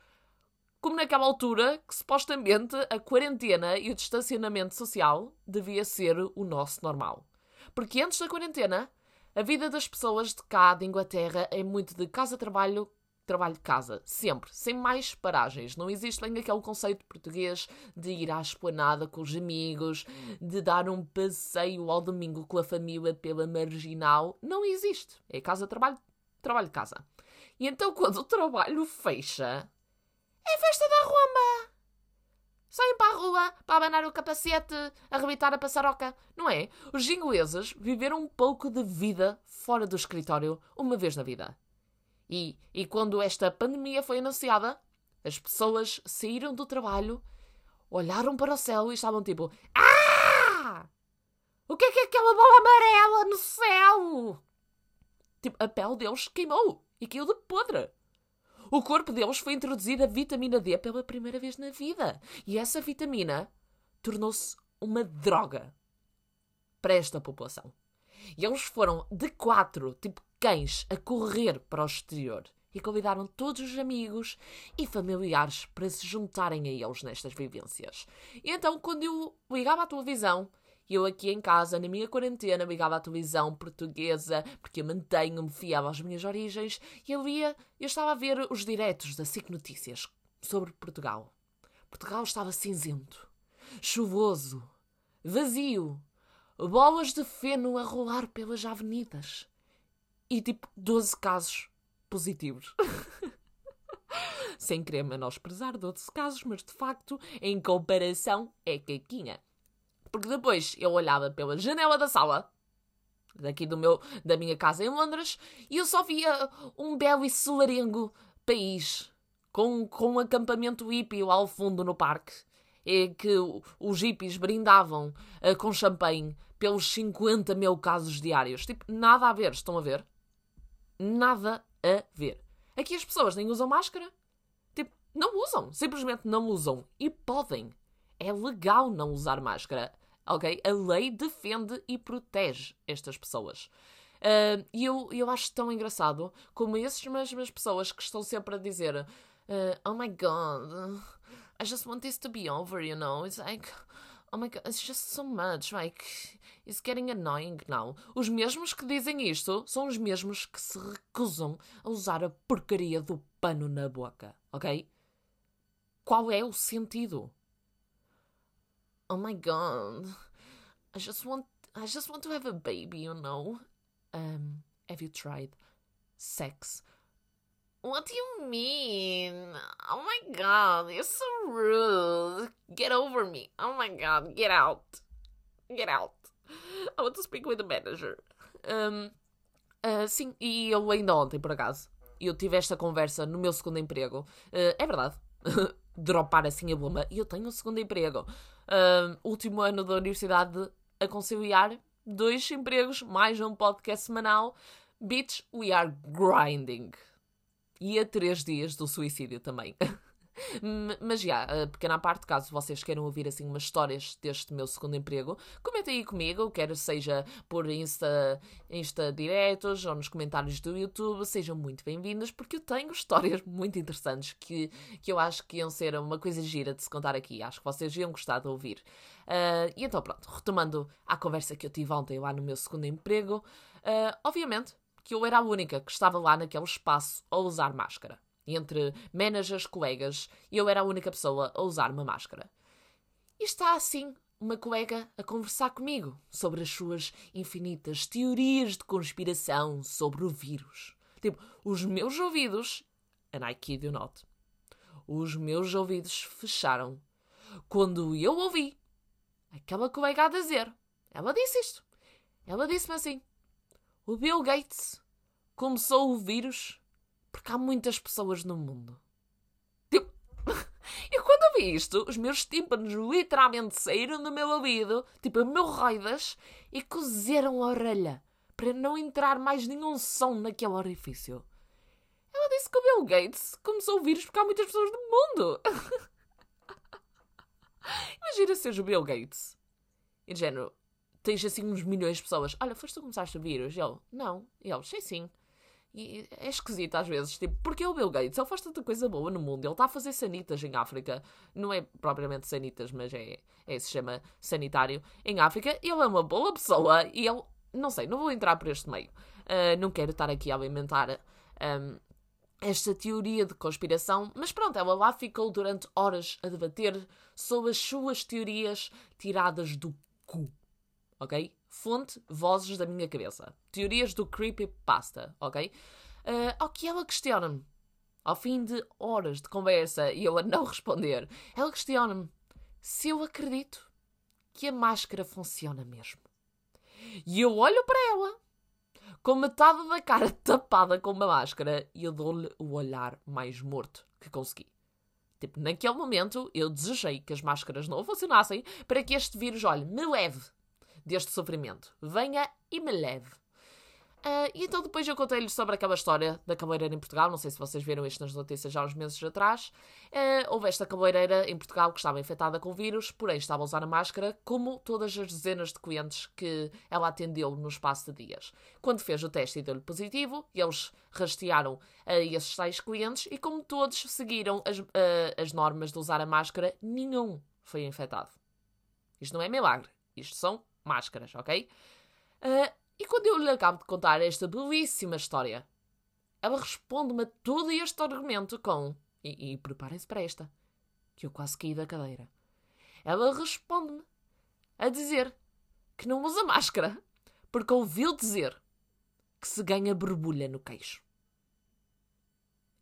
como 0.80 0.96
naquela 0.96 1.24
altura 1.24 1.82
que 1.88 1.94
supostamente 1.94 2.76
a 2.90 2.98
quarentena 2.98 3.78
e 3.78 3.90
o 3.90 3.94
distanciamento 3.94 4.74
social 4.74 5.32
devia 5.46 5.82
ser 5.82 6.14
o 6.34 6.44
nosso 6.44 6.80
normal. 6.82 7.26
Porque 7.74 8.02
antes 8.02 8.18
da 8.18 8.28
quarentena, 8.28 8.90
a 9.34 9.42
vida 9.42 9.70
das 9.70 9.88
pessoas 9.88 10.34
de 10.34 10.42
cá, 10.42 10.74
de 10.74 10.84
Inglaterra, 10.84 11.48
é 11.50 11.64
muito 11.64 11.96
de 11.96 12.06
casa-trabalho, 12.06 12.86
trabalho 13.24 13.54
de 13.54 13.60
casa, 13.60 14.02
sempre, 14.04 14.50
sem 14.54 14.74
mais 14.74 15.14
paragens. 15.14 15.76
Não 15.76 15.90
existe 15.90 16.22
nem 16.22 16.40
aquele 16.40 16.60
conceito 16.60 17.04
português 17.06 17.68
de 17.96 18.10
ir 18.10 18.30
à 18.30 18.40
esplanada 18.40 19.06
com 19.06 19.20
os 19.20 19.34
amigos, 19.34 20.06
de 20.40 20.60
dar 20.60 20.88
um 20.88 21.04
passeio 21.04 21.90
ao 21.90 22.00
domingo 22.00 22.46
com 22.46 22.58
a 22.58 22.64
família 22.64 23.14
pela 23.14 23.46
marginal. 23.46 24.38
Não 24.42 24.64
existe. 24.64 25.16
É 25.28 25.40
casa, 25.40 25.66
trabalho, 25.66 25.98
trabalho 26.42 26.66
de 26.66 26.72
casa. 26.72 26.96
E 27.58 27.66
então, 27.66 27.92
quando 27.92 28.18
o 28.18 28.24
trabalho 28.24 28.84
fecha, 28.84 29.68
é 30.46 30.58
festa 30.58 30.88
da 30.88 31.08
Roma! 31.08 31.74
Saem 32.68 32.96
para 32.96 33.14
a 33.14 33.18
rua 33.18 33.54
para 33.64 33.76
abanar 33.76 34.04
o 34.04 34.10
capacete, 34.10 34.74
arrebitar 35.08 35.54
a 35.54 35.58
passaroca, 35.58 36.12
não 36.36 36.50
é? 36.50 36.68
Os 36.92 37.08
ingleses 37.08 37.72
viveram 37.78 38.24
um 38.24 38.26
pouco 38.26 38.68
de 38.68 38.82
vida 38.82 39.40
fora 39.46 39.86
do 39.86 39.94
escritório 39.94 40.60
uma 40.76 40.96
vez 40.96 41.14
na 41.14 41.22
vida. 41.22 41.56
E, 42.28 42.58
e 42.72 42.86
quando 42.86 43.20
esta 43.20 43.50
pandemia 43.50 44.02
foi 44.02 44.18
anunciada, 44.18 44.80
as 45.22 45.38
pessoas 45.38 46.00
saíram 46.04 46.54
do 46.54 46.66
trabalho, 46.66 47.22
olharam 47.90 48.36
para 48.36 48.54
o 48.54 48.56
céu 48.56 48.90
e 48.90 48.94
estavam 48.94 49.22
tipo: 49.22 49.50
Ah! 49.74 50.88
O 51.66 51.76
que 51.76 51.84
é 51.84 51.92
que 51.92 51.98
é 52.00 52.04
aquela 52.04 52.34
bola 52.34 52.58
amarela 52.60 53.24
no 53.24 53.36
céu? 53.36 54.42
Tipo, 55.40 55.56
a 55.62 55.68
pele 55.68 55.96
deles 55.96 56.28
queimou 56.28 56.84
e 57.00 57.06
caiu 57.06 57.26
de 57.26 57.34
podre. 57.34 57.90
O 58.70 58.82
corpo 58.82 59.12
deles 59.12 59.38
foi 59.38 59.52
introduzida 59.52 60.06
vitamina 60.06 60.58
D 60.58 60.76
pela 60.78 61.04
primeira 61.04 61.38
vez 61.38 61.56
na 61.58 61.70
vida. 61.70 62.20
E 62.46 62.58
essa 62.58 62.80
vitamina 62.80 63.50
tornou-se 64.02 64.56
uma 64.80 65.04
droga 65.04 65.74
para 66.80 66.94
esta 66.94 67.20
população. 67.20 67.72
E 68.36 68.44
eles 68.44 68.62
foram 68.62 69.06
de 69.10 69.30
quatro, 69.30 69.94
tipo 69.94 70.22
cães 70.44 70.86
a 70.90 70.96
correr 70.98 71.58
para 71.58 71.82
o 71.82 71.86
exterior 71.86 72.44
e 72.74 72.78
convidaram 72.78 73.26
todos 73.26 73.62
os 73.62 73.78
amigos 73.78 74.36
e 74.76 74.86
familiares 74.86 75.64
para 75.74 75.88
se 75.88 76.06
juntarem 76.06 76.68
a 76.68 76.70
eles 76.70 77.02
nestas 77.02 77.32
vivências. 77.32 78.06
E 78.44 78.50
então, 78.50 78.78
quando 78.78 79.04
eu 79.04 79.34
ligava 79.50 79.84
à 79.84 79.86
televisão 79.86 80.50
eu 80.86 81.06
aqui 81.06 81.30
em 81.30 81.40
casa, 81.40 81.80
na 81.80 81.88
minha 81.88 82.06
quarentena, 82.06 82.62
ligava 82.64 82.96
à 82.96 83.00
televisão 83.00 83.54
portuguesa, 83.54 84.44
porque 84.60 84.82
eu 84.82 84.84
mantenho-me 84.84 85.48
fiel 85.48 85.88
às 85.88 86.02
minhas 86.02 86.24
origens, 86.24 86.78
e 87.08 87.12
eu 87.12 87.22
via, 87.22 87.56
eu 87.80 87.86
estava 87.86 88.12
a 88.12 88.14
ver 88.14 88.46
os 88.50 88.66
diretos 88.66 89.16
da 89.16 89.24
SIC 89.24 89.48
Notícias 89.48 90.06
sobre 90.42 90.74
Portugal. 90.74 91.32
Portugal 91.88 92.22
estava 92.22 92.52
cinzento, 92.52 93.26
chuvoso, 93.80 94.62
vazio, 95.24 95.98
bolas 96.58 97.14
de 97.14 97.24
feno 97.24 97.78
a 97.78 97.82
rolar 97.82 98.28
pelas 98.28 98.62
avenidas. 98.66 99.48
E 100.34 100.42
tipo, 100.42 100.66
12 100.76 101.16
casos 101.18 101.68
positivos. 102.10 102.74
Sem 104.58 104.82
querer 104.82 105.04
menosprezar 105.04 105.78
12 105.78 106.10
casos, 106.10 106.42
mas 106.42 106.64
de 106.64 106.72
facto, 106.72 107.20
em 107.40 107.60
comparação, 107.60 108.52
é 108.66 108.76
caquinha. 108.76 109.38
Porque 110.10 110.26
depois 110.26 110.74
eu 110.76 110.90
olhava 110.90 111.30
pela 111.30 111.56
janela 111.56 111.96
da 111.96 112.08
sala, 112.08 112.50
daqui 113.38 113.64
do 113.64 113.76
meu, 113.76 114.00
da 114.24 114.36
minha 114.36 114.56
casa 114.56 114.82
em 114.82 114.88
Londres, 114.88 115.38
e 115.70 115.76
eu 115.76 115.86
só 115.86 116.02
via 116.02 116.50
um 116.76 116.96
belo 116.96 117.24
e 117.24 117.30
solarengo 117.30 118.12
país, 118.44 119.12
com, 119.52 119.86
com 119.86 120.14
um 120.14 120.18
acampamento 120.18 120.88
hippie 120.88 121.22
lá 121.22 121.34
ao 121.34 121.46
fundo 121.46 121.84
no 121.84 121.94
parque, 121.94 122.34
e 122.84 123.10
que 123.10 123.36
os 123.78 124.02
hippies 124.02 124.36
brindavam 124.36 125.14
uh, 125.40 125.56
com 125.56 125.72
champanhe 125.72 126.36
pelos 126.58 126.92
50 126.92 127.54
mil 127.54 127.78
casos 127.78 128.20
diários. 128.20 128.66
Tipo, 128.66 128.84
nada 128.88 129.28
a 129.28 129.32
ver, 129.32 129.52
estão 129.52 129.78
a 129.78 129.80
ver? 129.80 130.04
Nada 130.98 131.64
a 131.82 132.04
ver. 132.14 132.40
Aqui 132.76 132.94
as 132.94 133.04
pessoas 133.04 133.36
nem 133.36 133.48
usam 133.48 133.68
máscara. 133.68 134.10
Tipo, 134.74 134.94
não 135.14 135.36
usam. 135.42 135.72
Simplesmente 135.72 136.22
não 136.24 136.46
usam. 136.46 136.84
E 136.98 137.08
podem. 137.10 137.70
É 138.18 138.32
legal 138.32 138.90
não 138.90 139.12
usar 139.12 139.40
máscara. 139.40 139.92
Ok? 140.26 140.60
A 140.64 140.72
lei 140.72 141.10
defende 141.10 141.82
e 141.86 141.98
protege 141.98 142.74
estas 142.86 143.16
pessoas. 143.16 143.70
Uh, 144.20 144.64
e 144.72 144.84
eu, 144.86 145.08
eu 145.12 145.28
acho 145.28 145.52
tão 145.52 145.70
engraçado 145.70 146.32
como 146.54 146.78
essas 146.78 147.04
mesmas 147.04 147.50
pessoas 147.50 147.92
que 147.92 148.02
estão 148.02 148.22
sempre 148.22 148.54
a 148.54 148.58
dizer 148.58 148.96
uh, 148.96 149.78
Oh 149.84 149.92
my 149.92 150.08
god, 150.08 150.98
I 151.60 151.64
just 151.64 151.86
want 151.86 152.00
this 152.00 152.16
to 152.18 152.30
be 152.30 152.48
over, 152.48 152.82
you 152.82 152.96
know? 152.96 153.26
It's 153.26 153.36
like, 153.36 153.68
oh 154.34 154.36
my 154.36 154.48
god, 154.48 154.62
it's 154.66 154.82
just 154.82 155.12
so 155.12 155.22
much, 155.22 155.72
like, 155.72 156.04
it's 156.66 156.80
getting 156.80 157.08
annoying 157.10 157.60
now. 157.68 157.94
Os 158.16 158.28
mesmos 158.28 158.74
que 158.74 158.84
dizem 158.84 159.28
isto 159.30 159.64
são 159.66 159.86
os 159.86 159.96
mesmos 159.96 160.44
que 160.44 160.60
se 160.60 160.78
recusam 160.78 161.56
a 161.84 161.88
usar 161.88 162.24
a 162.24 162.30
porcaria 162.30 163.00
do 163.00 163.22
pano 163.40 163.68
na 163.68 163.88
boca, 163.88 164.34
ok? 164.52 164.88
Qual 166.04 166.30
é 166.30 166.42
o 166.44 166.52
sentido? 166.52 167.30
oh 169.10 169.16
my 169.16 169.34
god, 169.34 170.06
I 170.94 170.98
just 170.98 171.24
want, 171.24 171.44
I 171.74 171.86
just 171.86 172.10
want 172.10 172.22
to 172.24 172.30
have 172.30 172.46
a 172.46 172.52
baby, 172.52 172.98
you 172.98 173.14
know. 173.14 173.60
Um, 174.12 174.62
have 174.88 175.02
you 175.02 175.08
tried 175.08 175.50
sex? 176.16 176.82
What 177.84 178.06
do 178.06 178.14
you 178.16 178.48
mean? 178.48 179.34
Oh 179.92 180.00
my 180.00 180.32
god, 180.32 180.88
you're 180.88 181.04
so 181.04 181.52
rude. 181.52 182.48
Get 182.74 182.92
over 182.92 183.26
me. 183.26 183.50
Oh 183.58 183.76
my 183.76 183.90
god, 183.90 184.34
get 184.34 184.50
out. 184.50 185.02
Get 185.68 185.90
out. 185.90 186.16
I 186.96 187.02
want 187.02 187.14
to 187.16 187.22
speak 187.22 187.44
with 187.44 187.58
the 187.58 187.64
manager. 187.64 188.16
Um, 188.66 189.10
uh, 189.84 190.08
sim, 190.08 190.34
e 190.40 190.70
eu 190.70 190.90
ainda 190.90 191.14
ontem, 191.14 191.38
por 191.38 191.52
acaso, 191.52 191.90
eu 192.18 192.34
tive 192.34 192.56
esta 192.56 192.74
conversa 192.74 193.26
no 193.26 193.36
meu 193.36 193.52
segundo 193.52 193.78
emprego. 193.78 194.24
Uh, 194.50 194.72
é 194.78 194.86
verdade. 194.86 195.16
Dropar 195.94 196.46
assim 196.46 196.72
a 196.72 196.76
bomba. 196.76 197.06
E 197.10 197.18
eu 197.18 197.26
tenho 197.26 197.46
um 197.46 197.50
segundo 197.50 197.80
emprego 197.80 198.20
uh, 198.20 199.14
último 199.22 199.60
ano 199.60 199.84
da 199.84 199.96
universidade 199.96 200.70
a 200.98 201.06
conciliar 201.06 201.78
dois 202.06 202.50
empregos, 202.50 203.02
mais 203.02 203.38
um 203.42 203.54
podcast 203.54 204.06
semanal. 204.06 204.56
Bitch, 204.98 205.42
we 205.52 205.70
are 205.70 205.94
grinding. 206.06 206.92
E 207.80 207.98
a 207.98 208.06
três 208.06 208.44
dias 208.44 208.76
do 208.76 208.86
suicídio 208.86 209.40
também. 209.40 209.76
Mas 211.00 211.20
já, 211.20 211.46
pequena 211.70 211.98
parte, 211.98 212.26
caso 212.26 212.50
vocês 212.50 212.82
queiram 212.82 213.04
ouvir 213.04 213.28
assim 213.28 213.46
umas 213.46 213.64
histórias 213.64 214.18
deste 214.20 214.52
meu 214.52 214.66
segundo 214.66 214.96
emprego, 214.96 215.38
comentem 215.62 215.98
aí 215.98 216.04
comigo, 216.04 216.50
quer 216.50 216.74
seja 216.76 217.24
por 217.48 217.68
Insta, 217.70 218.40
Insta 218.68 219.12
diretos 219.12 219.84
ou 219.84 219.94
nos 219.94 220.08
comentários 220.08 220.60
do 220.60 220.76
YouTube, 220.76 221.24
sejam 221.24 221.54
muito 221.54 221.84
bem-vindos, 221.84 222.30
porque 222.30 222.56
eu 222.56 222.60
tenho 222.60 222.90
histórias 222.90 223.42
muito 223.46 223.78
interessantes 223.78 224.34
que, 224.38 224.70
que 225.00 225.12
eu 225.12 225.18
acho 225.18 225.46
que 225.46 225.58
iam 225.58 225.70
ser 225.70 225.94
uma 225.96 226.18
coisa 226.18 226.42
gira 226.42 226.74
de 226.74 226.82
se 226.82 226.90
contar 226.90 227.14
aqui. 227.14 227.42
Acho 227.42 227.60
que 227.60 227.64
vocês 227.64 227.94
iam 227.96 228.10
gostar 228.10 228.40
de 228.40 228.48
ouvir. 228.48 228.82
Uh, 229.26 229.72
e 229.76 229.84
então, 229.84 230.02
pronto, 230.02 230.28
retomando 230.28 230.88
a 231.06 231.16
conversa 231.16 231.56
que 231.56 231.66
eu 231.66 231.70
tive 231.70 231.92
ontem 231.92 232.18
lá 232.18 232.32
no 232.32 232.42
meu 232.42 232.56
segundo 232.56 232.84
emprego, 232.84 233.36
uh, 233.36 234.16
obviamente 234.24 234.74
que 235.04 235.14
eu 235.14 235.24
era 235.24 235.38
a 235.38 235.42
única 235.42 235.80
que 235.80 235.92
estava 235.92 236.18
lá 236.18 236.36
naquele 236.36 236.64
espaço 236.64 237.22
a 237.30 237.36
usar 237.36 237.72
máscara 237.74 238.18
entre 238.46 238.92
managers, 239.12 239.66
colegas, 239.66 240.28
eu 240.50 240.68
era 240.68 240.80
a 240.80 240.84
única 240.84 241.10
pessoa 241.10 241.52
a 241.54 241.62
usar 241.62 241.90
uma 241.90 242.04
máscara. 242.04 242.50
E 243.38 243.44
está 243.44 243.74
assim 243.74 244.14
uma 244.40 244.56
colega 244.56 245.08
a 245.16 245.22
conversar 245.22 245.70
comigo 245.70 246.20
sobre 246.30 246.62
as 246.62 246.70
suas 246.70 247.12
infinitas 247.34 248.06
teorias 248.06 248.76
de 248.76 248.84
conspiração 248.84 249.82
sobre 249.82 250.24
o 250.24 250.28
vírus. 250.28 250.94
Tipo, 251.20 251.42
os 251.64 251.84
meus 251.84 252.18
ouvidos, 252.18 252.82
and 253.32 253.48
I 253.48 253.54
kid 253.54 253.86
you 253.86 253.92
not, 253.92 254.22
os 255.06 255.36
meus 255.36 255.74
ouvidos 255.74 256.22
fecharam 256.22 257.00
quando 257.68 258.14
eu 258.14 258.36
ouvi 258.36 258.78
aquela 259.52 259.88
colega 259.88 260.24
a 260.24 260.28
dizer. 260.28 260.72
Ela 261.10 261.32
disse 261.32 261.58
isto. 261.58 261.84
Ela 262.46 262.66
disse-me 262.66 262.94
assim: 262.94 263.22
o 264.06 264.16
Bill 264.16 264.42
Gates 264.42 265.00
começou 265.56 266.10
o 266.10 266.18
vírus 266.18 266.80
porque 267.32 267.50
há 267.50 267.58
muitas 267.58 267.98
pessoas 267.98 268.44
no 268.44 268.56
mundo. 268.56 269.00
Tipo, 269.90 270.12
eu 271.10 271.22
quando 271.22 271.56
vi 271.56 271.74
isto, 271.74 272.04
os 272.08 272.16
meus 272.16 272.44
tímpanos 272.44 272.92
literalmente 272.92 273.80
saíram 273.80 274.22
do 274.22 274.30
meu 274.30 274.48
ouvido, 274.50 275.04
tipo, 275.22 275.44
meu 275.44 275.64
roidas, 275.64 276.36
e 276.72 276.82
cozeram 276.82 277.62
a 277.62 277.68
orelha 277.68 278.22
para 278.56 278.72
não 278.72 278.96
entrar 278.96 279.38
mais 279.38 279.66
nenhum 279.66 279.96
som 279.98 280.34
naquele 280.34 280.74
orifício. 280.74 281.44
Ela 282.32 282.48
disse 282.50 282.68
que 282.68 282.78
o 282.78 282.82
Bill 282.82 283.04
Gates 283.04 283.54
começou 283.62 284.00
o 284.00 284.02
vírus 284.02 284.24
porque 284.24 284.38
há 284.38 284.44
muitas 284.44 284.66
pessoas 284.66 284.90
no 284.92 284.98
mundo. 285.10 285.60
Imagina 288.20 288.54
seres 288.54 288.78
o 288.78 288.84
Bill 288.84 289.02
Gates. 289.02 289.56
E 290.26 290.34
de 290.34 290.40
género, 290.40 290.72
tens 291.24 291.44
assim 291.44 291.64
uns 291.64 291.82
milhões 291.82 292.18
de 292.18 292.22
pessoas. 292.22 292.54
Olha, 292.60 292.74
foste 292.76 292.94
tu 292.94 293.00
começaste 293.00 293.36
o 293.36 293.40
vírus? 293.40 293.74
E 293.74 293.80
ele, 293.80 293.96
não. 294.12 294.46
E 294.62 294.70
ele, 294.70 294.84
sei 294.84 295.00
sim. 295.00 295.28
E 295.92 296.28
é 296.38 296.48
esquisito 296.48 296.96
às 296.96 297.06
vezes, 297.08 297.38
tipo, 297.38 297.56
porque 297.62 297.86
o 297.86 297.94
Bill 297.94 298.10
Gates, 298.10 298.36
ele 298.36 298.46
faz 298.46 298.60
tanta 298.60 298.82
coisa 298.82 299.08
boa 299.08 299.30
no 299.30 299.38
mundo, 299.40 299.64
ele 299.64 299.72
está 299.72 299.84
a 299.84 299.88
fazer 299.88 300.12
sanitas 300.12 300.62
em 300.62 300.74
África, 300.74 301.22
não 301.54 301.72
é 301.72 301.82
propriamente 302.00 302.48
sanitas, 302.48 302.90
mas 302.90 303.14
é, 303.14 303.38
é 303.64 303.78
se 303.78 303.92
chama 303.92 304.20
sanitário 304.40 305.00
em 305.24 305.38
África, 305.38 305.78
ele 305.80 306.02
é 306.02 306.06
uma 306.06 306.22
boa 306.22 306.52
pessoa 306.52 307.04
e 307.14 307.28
ele, 307.28 307.40
não 307.72 307.90
sei, 307.90 308.08
não 308.08 308.18
vou 308.18 308.32
entrar 308.32 308.56
por 308.56 308.66
este 308.66 308.90
meio, 308.90 309.08
uh, 309.08 309.78
não 309.78 309.88
quero 309.88 310.10
estar 310.10 310.28
aqui 310.28 310.50
a 310.50 310.56
alimentar 310.56 311.20
um, 311.62 311.96
esta 312.60 312.92
teoria 312.92 313.46
de 313.46 313.54
conspiração, 313.54 314.32
mas 314.34 314.50
pronto, 314.50 314.76
ela 314.76 314.94
lá 314.94 315.12
ficou 315.12 315.48
durante 315.48 315.86
horas 315.94 316.38
a 316.42 316.48
debater 316.48 317.06
sobre 317.36 317.70
as 317.70 317.78
suas 317.78 318.24
teorias 318.24 318.90
tiradas 319.16 319.76
do 319.76 319.94
cu, 320.26 320.50
ok? 321.24 321.54
Fonte, 321.68 322.22
vozes 322.28 322.78
da 322.78 322.86
minha 322.86 323.08
cabeça. 323.08 323.54
Teorias 323.72 324.14
do 324.14 324.26
creepypasta, 324.26 325.34
ok? 325.40 325.70
Uh, 326.24 326.54
ao 326.58 326.70
que 326.70 326.86
ela 326.86 327.04
questiona-me, 327.04 327.64
ao 328.24 328.36
fim 328.36 328.64
de 328.64 328.84
horas 328.98 329.42
de 329.42 329.48
conversa 329.48 330.12
e 330.12 330.24
eu 330.24 330.38
a 330.38 330.42
não 330.42 330.64
responder, 330.64 331.28
ela 331.56 331.70
questiona-me 331.70 332.28
se 332.80 333.08
eu 333.08 333.22
acredito 333.22 333.90
que 334.52 334.68
a 334.68 334.72
máscara 334.72 335.24
funciona 335.24 335.84
mesmo. 335.84 336.20
E 337.26 337.40
eu 337.40 337.56
olho 337.56 337.84
para 337.84 337.98
ela, 338.12 338.38
com 339.22 339.34
metade 339.34 339.86
da 339.88 340.00
cara 340.00 340.30
tapada 340.30 340.98
com 340.98 341.10
uma 341.10 341.26
máscara, 341.26 341.88
e 341.94 342.04
eu 342.04 342.12
dou-lhe 342.12 342.48
o 342.58 342.72
olhar 342.72 343.18
mais 343.26 343.60
morto 343.60 344.06
que 344.20 344.30
consegui. 344.30 344.72
Tipo, 345.40 345.60
naquele 345.60 345.94
momento 345.94 346.50
eu 346.54 346.70
desejei 346.70 347.20
que 347.20 347.32
as 347.32 347.42
máscaras 347.42 347.88
não 347.88 348.04
funcionassem 348.04 348.64
para 348.86 349.02
que 349.02 349.14
este 349.14 349.36
vírus, 349.36 349.64
olhe, 349.64 349.84
me 349.84 350.06
leve 350.06 350.40
deste 351.04 351.30
sofrimento. 351.32 351.94
Venha 352.00 352.48
e 352.70 352.80
me 352.80 352.92
leve. 352.92 353.30
Uh, 354.24 354.48
e 354.54 354.64
então 354.64 354.82
depois 354.82 355.06
eu 355.06 355.14
contei-lhes 355.14 355.52
sobre 355.52 355.74
aquela 355.74 355.94
história 355.94 356.40
da 356.46 356.56
cabeleireira 356.56 356.94
em 356.94 356.98
Portugal. 356.98 357.30
Não 357.30 357.36
sei 357.36 357.50
se 357.50 357.58
vocês 357.58 357.84
viram 357.84 358.06
isto 358.06 358.22
nas 358.22 358.32
notícias 358.32 358.72
já 358.72 358.80
há 358.80 358.86
uns 358.86 358.94
meses 358.94 359.22
atrás. 359.22 359.70
Uh, 360.06 360.48
houve 360.48 360.66
esta 360.66 360.86
cabeleireira 360.86 361.48
em 361.48 361.58
Portugal 361.58 361.92
que 361.92 361.98
estava 361.98 362.18
infectada 362.18 362.58
com 362.58 362.72
vírus, 362.72 363.10
porém 363.10 363.36
estava 363.36 363.62
a 363.62 363.64
usar 363.64 363.82
a 363.82 363.86
máscara, 363.86 364.38
como 364.42 364.78
todas 364.78 365.10
as 365.18 365.26
dezenas 365.26 365.74
de 365.74 365.78
clientes 365.78 366.26
que 366.34 366.72
ela 366.90 367.08
atendeu 367.08 367.50
no 367.50 367.68
espaço 367.68 368.10
de 368.10 368.26
dias. 368.26 368.50
Quando 368.80 369.00
fez 369.00 369.22
o 369.22 369.28
teste 369.28 369.58
e 369.58 369.62
deu-lhe 369.62 369.82
positivo, 369.82 370.48
eles 370.54 370.90
rastearam 371.10 371.78
a 372.06 372.18
esses 372.18 372.56
tais 372.56 372.80
clientes 372.80 373.28
e, 373.30 373.36
como 373.36 373.62
todos 373.62 374.04
seguiram 374.08 374.62
as, 374.64 374.78
uh, 374.78 374.84
as 375.36 375.52
normas 375.52 375.92
de 375.92 375.98
usar 375.98 376.22
a 376.22 376.26
máscara, 376.26 376.74
nenhum 376.80 377.42
foi 377.62 377.84
infectado. 377.84 378.30
Isto 379.20 379.34
não 379.34 379.42
é 379.42 379.50
milagre. 379.50 379.90
Isto 380.16 380.34
são 380.36 380.62
máscaras, 380.84 381.34
ok? 381.34 381.68
Uh, 382.42 382.72
e 382.98 383.06
quando 383.06 383.26
eu 383.26 383.38
lhe 383.38 383.50
acabo 383.50 383.78
de 383.78 383.84
contar 383.84 384.20
esta 384.20 384.46
belíssima 384.46 385.16
história, 385.16 385.66
ela 386.40 386.58
responde-me 386.58 387.22
a 387.24 387.30
todo 387.42 387.70
este 387.70 388.02
argumento 388.02 388.58
com. 388.58 388.94
E, 389.22 389.52
e 389.52 389.58
preparem-se 389.58 390.06
para 390.06 390.22
esta, 390.22 390.50
que 391.16 391.26
eu 391.26 391.30
quase 391.30 391.56
caí 391.56 391.74
da 391.74 391.86
cadeira. 391.86 392.28
Ela 393.04 393.34
responde-me 393.34 394.02
a 394.78 394.88
dizer 394.88 395.34
que 395.96 396.06
não 396.06 396.22
usa 396.22 396.44
máscara 396.44 397.02
porque 397.50 397.72
ouviu 397.72 398.16
dizer 398.16 398.60
que 399.40 399.48
se 399.48 399.62
ganha 399.62 399.94
borbulha 399.94 400.48
no 400.48 400.58
queixo. 400.58 401.02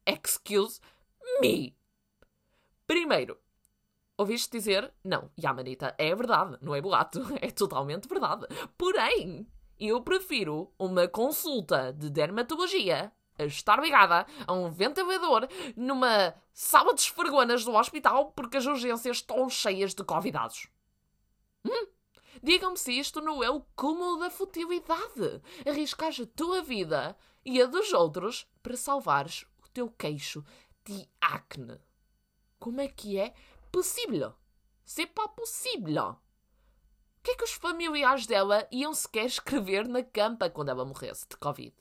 Excuse 0.07 0.81
me. 1.41 1.77
Primeiro, 2.87 3.42
ouviste 4.17 4.51
dizer, 4.51 4.93
não, 5.05 5.31
Yamanita, 5.39 5.95
é 5.99 6.15
verdade, 6.15 6.59
não 6.61 6.75
é 6.75 6.81
boato, 6.81 7.21
é 7.41 7.51
totalmente 7.51 8.09
verdade. 8.09 8.47
Porém, 8.77 9.47
eu 9.79 10.01
prefiro 10.03 10.73
uma 10.79 11.09
consulta 11.09 11.93
de 11.93 12.11
dermatologia 12.11 13.13
a 13.39 13.45
estar 13.45 13.81
ligada 13.81 14.27
a 14.47 14.53
um 14.53 14.71
ventilador 14.71 15.49
numa 15.77 16.35
sala 16.53 16.95
de 16.95 17.01
esfregonas 17.01 17.65
do 17.65 17.75
hospital 17.75 18.33
porque 18.33 18.59
as 18.59 18.67
urgências 18.67 19.19
estão 19.19 19.49
cheias 19.49 19.95
de 19.95 20.05
convidados. 20.05 20.69
Hum? 21.65 21.87
Digam-me 22.43 22.77
se 22.77 22.99
isto 22.99 23.21
não 23.21 23.43
é 23.43 23.51
o 23.51 23.65
cúmulo 23.75 24.19
da 24.19 24.31
futilidade. 24.31 25.41
Arriscares 25.67 26.21
a 26.21 26.27
tua 26.27 26.63
vida 26.63 27.17
e 27.45 27.61
a 27.61 27.67
dos 27.67 27.93
outros 27.93 28.47
para 28.63 28.77
salvares 28.77 29.47
o 29.65 29.69
teu 29.71 29.89
queixo 29.91 30.45
de 30.85 31.09
acne. 31.21 31.79
Como 32.59 32.81
é 32.81 32.89
que 32.89 33.19
é 33.19 33.35
possível? 33.73 34.35
C'est 34.85 35.07
pas 35.07 35.29
possível. 35.29 36.11
O 36.11 37.23
que 37.23 37.31
é 37.31 37.37
que 37.37 37.45
os 37.45 37.53
familiares 37.53 38.27
dela 38.27 38.69
iam 38.71 38.93
sequer 38.93 39.25
escrever 39.27 39.89
na 39.89 40.03
campa 40.03 40.51
quando 40.51 40.69
ela 40.69 40.85
morresse 40.85 41.27
de 41.29 41.37
Covid? 41.37 41.75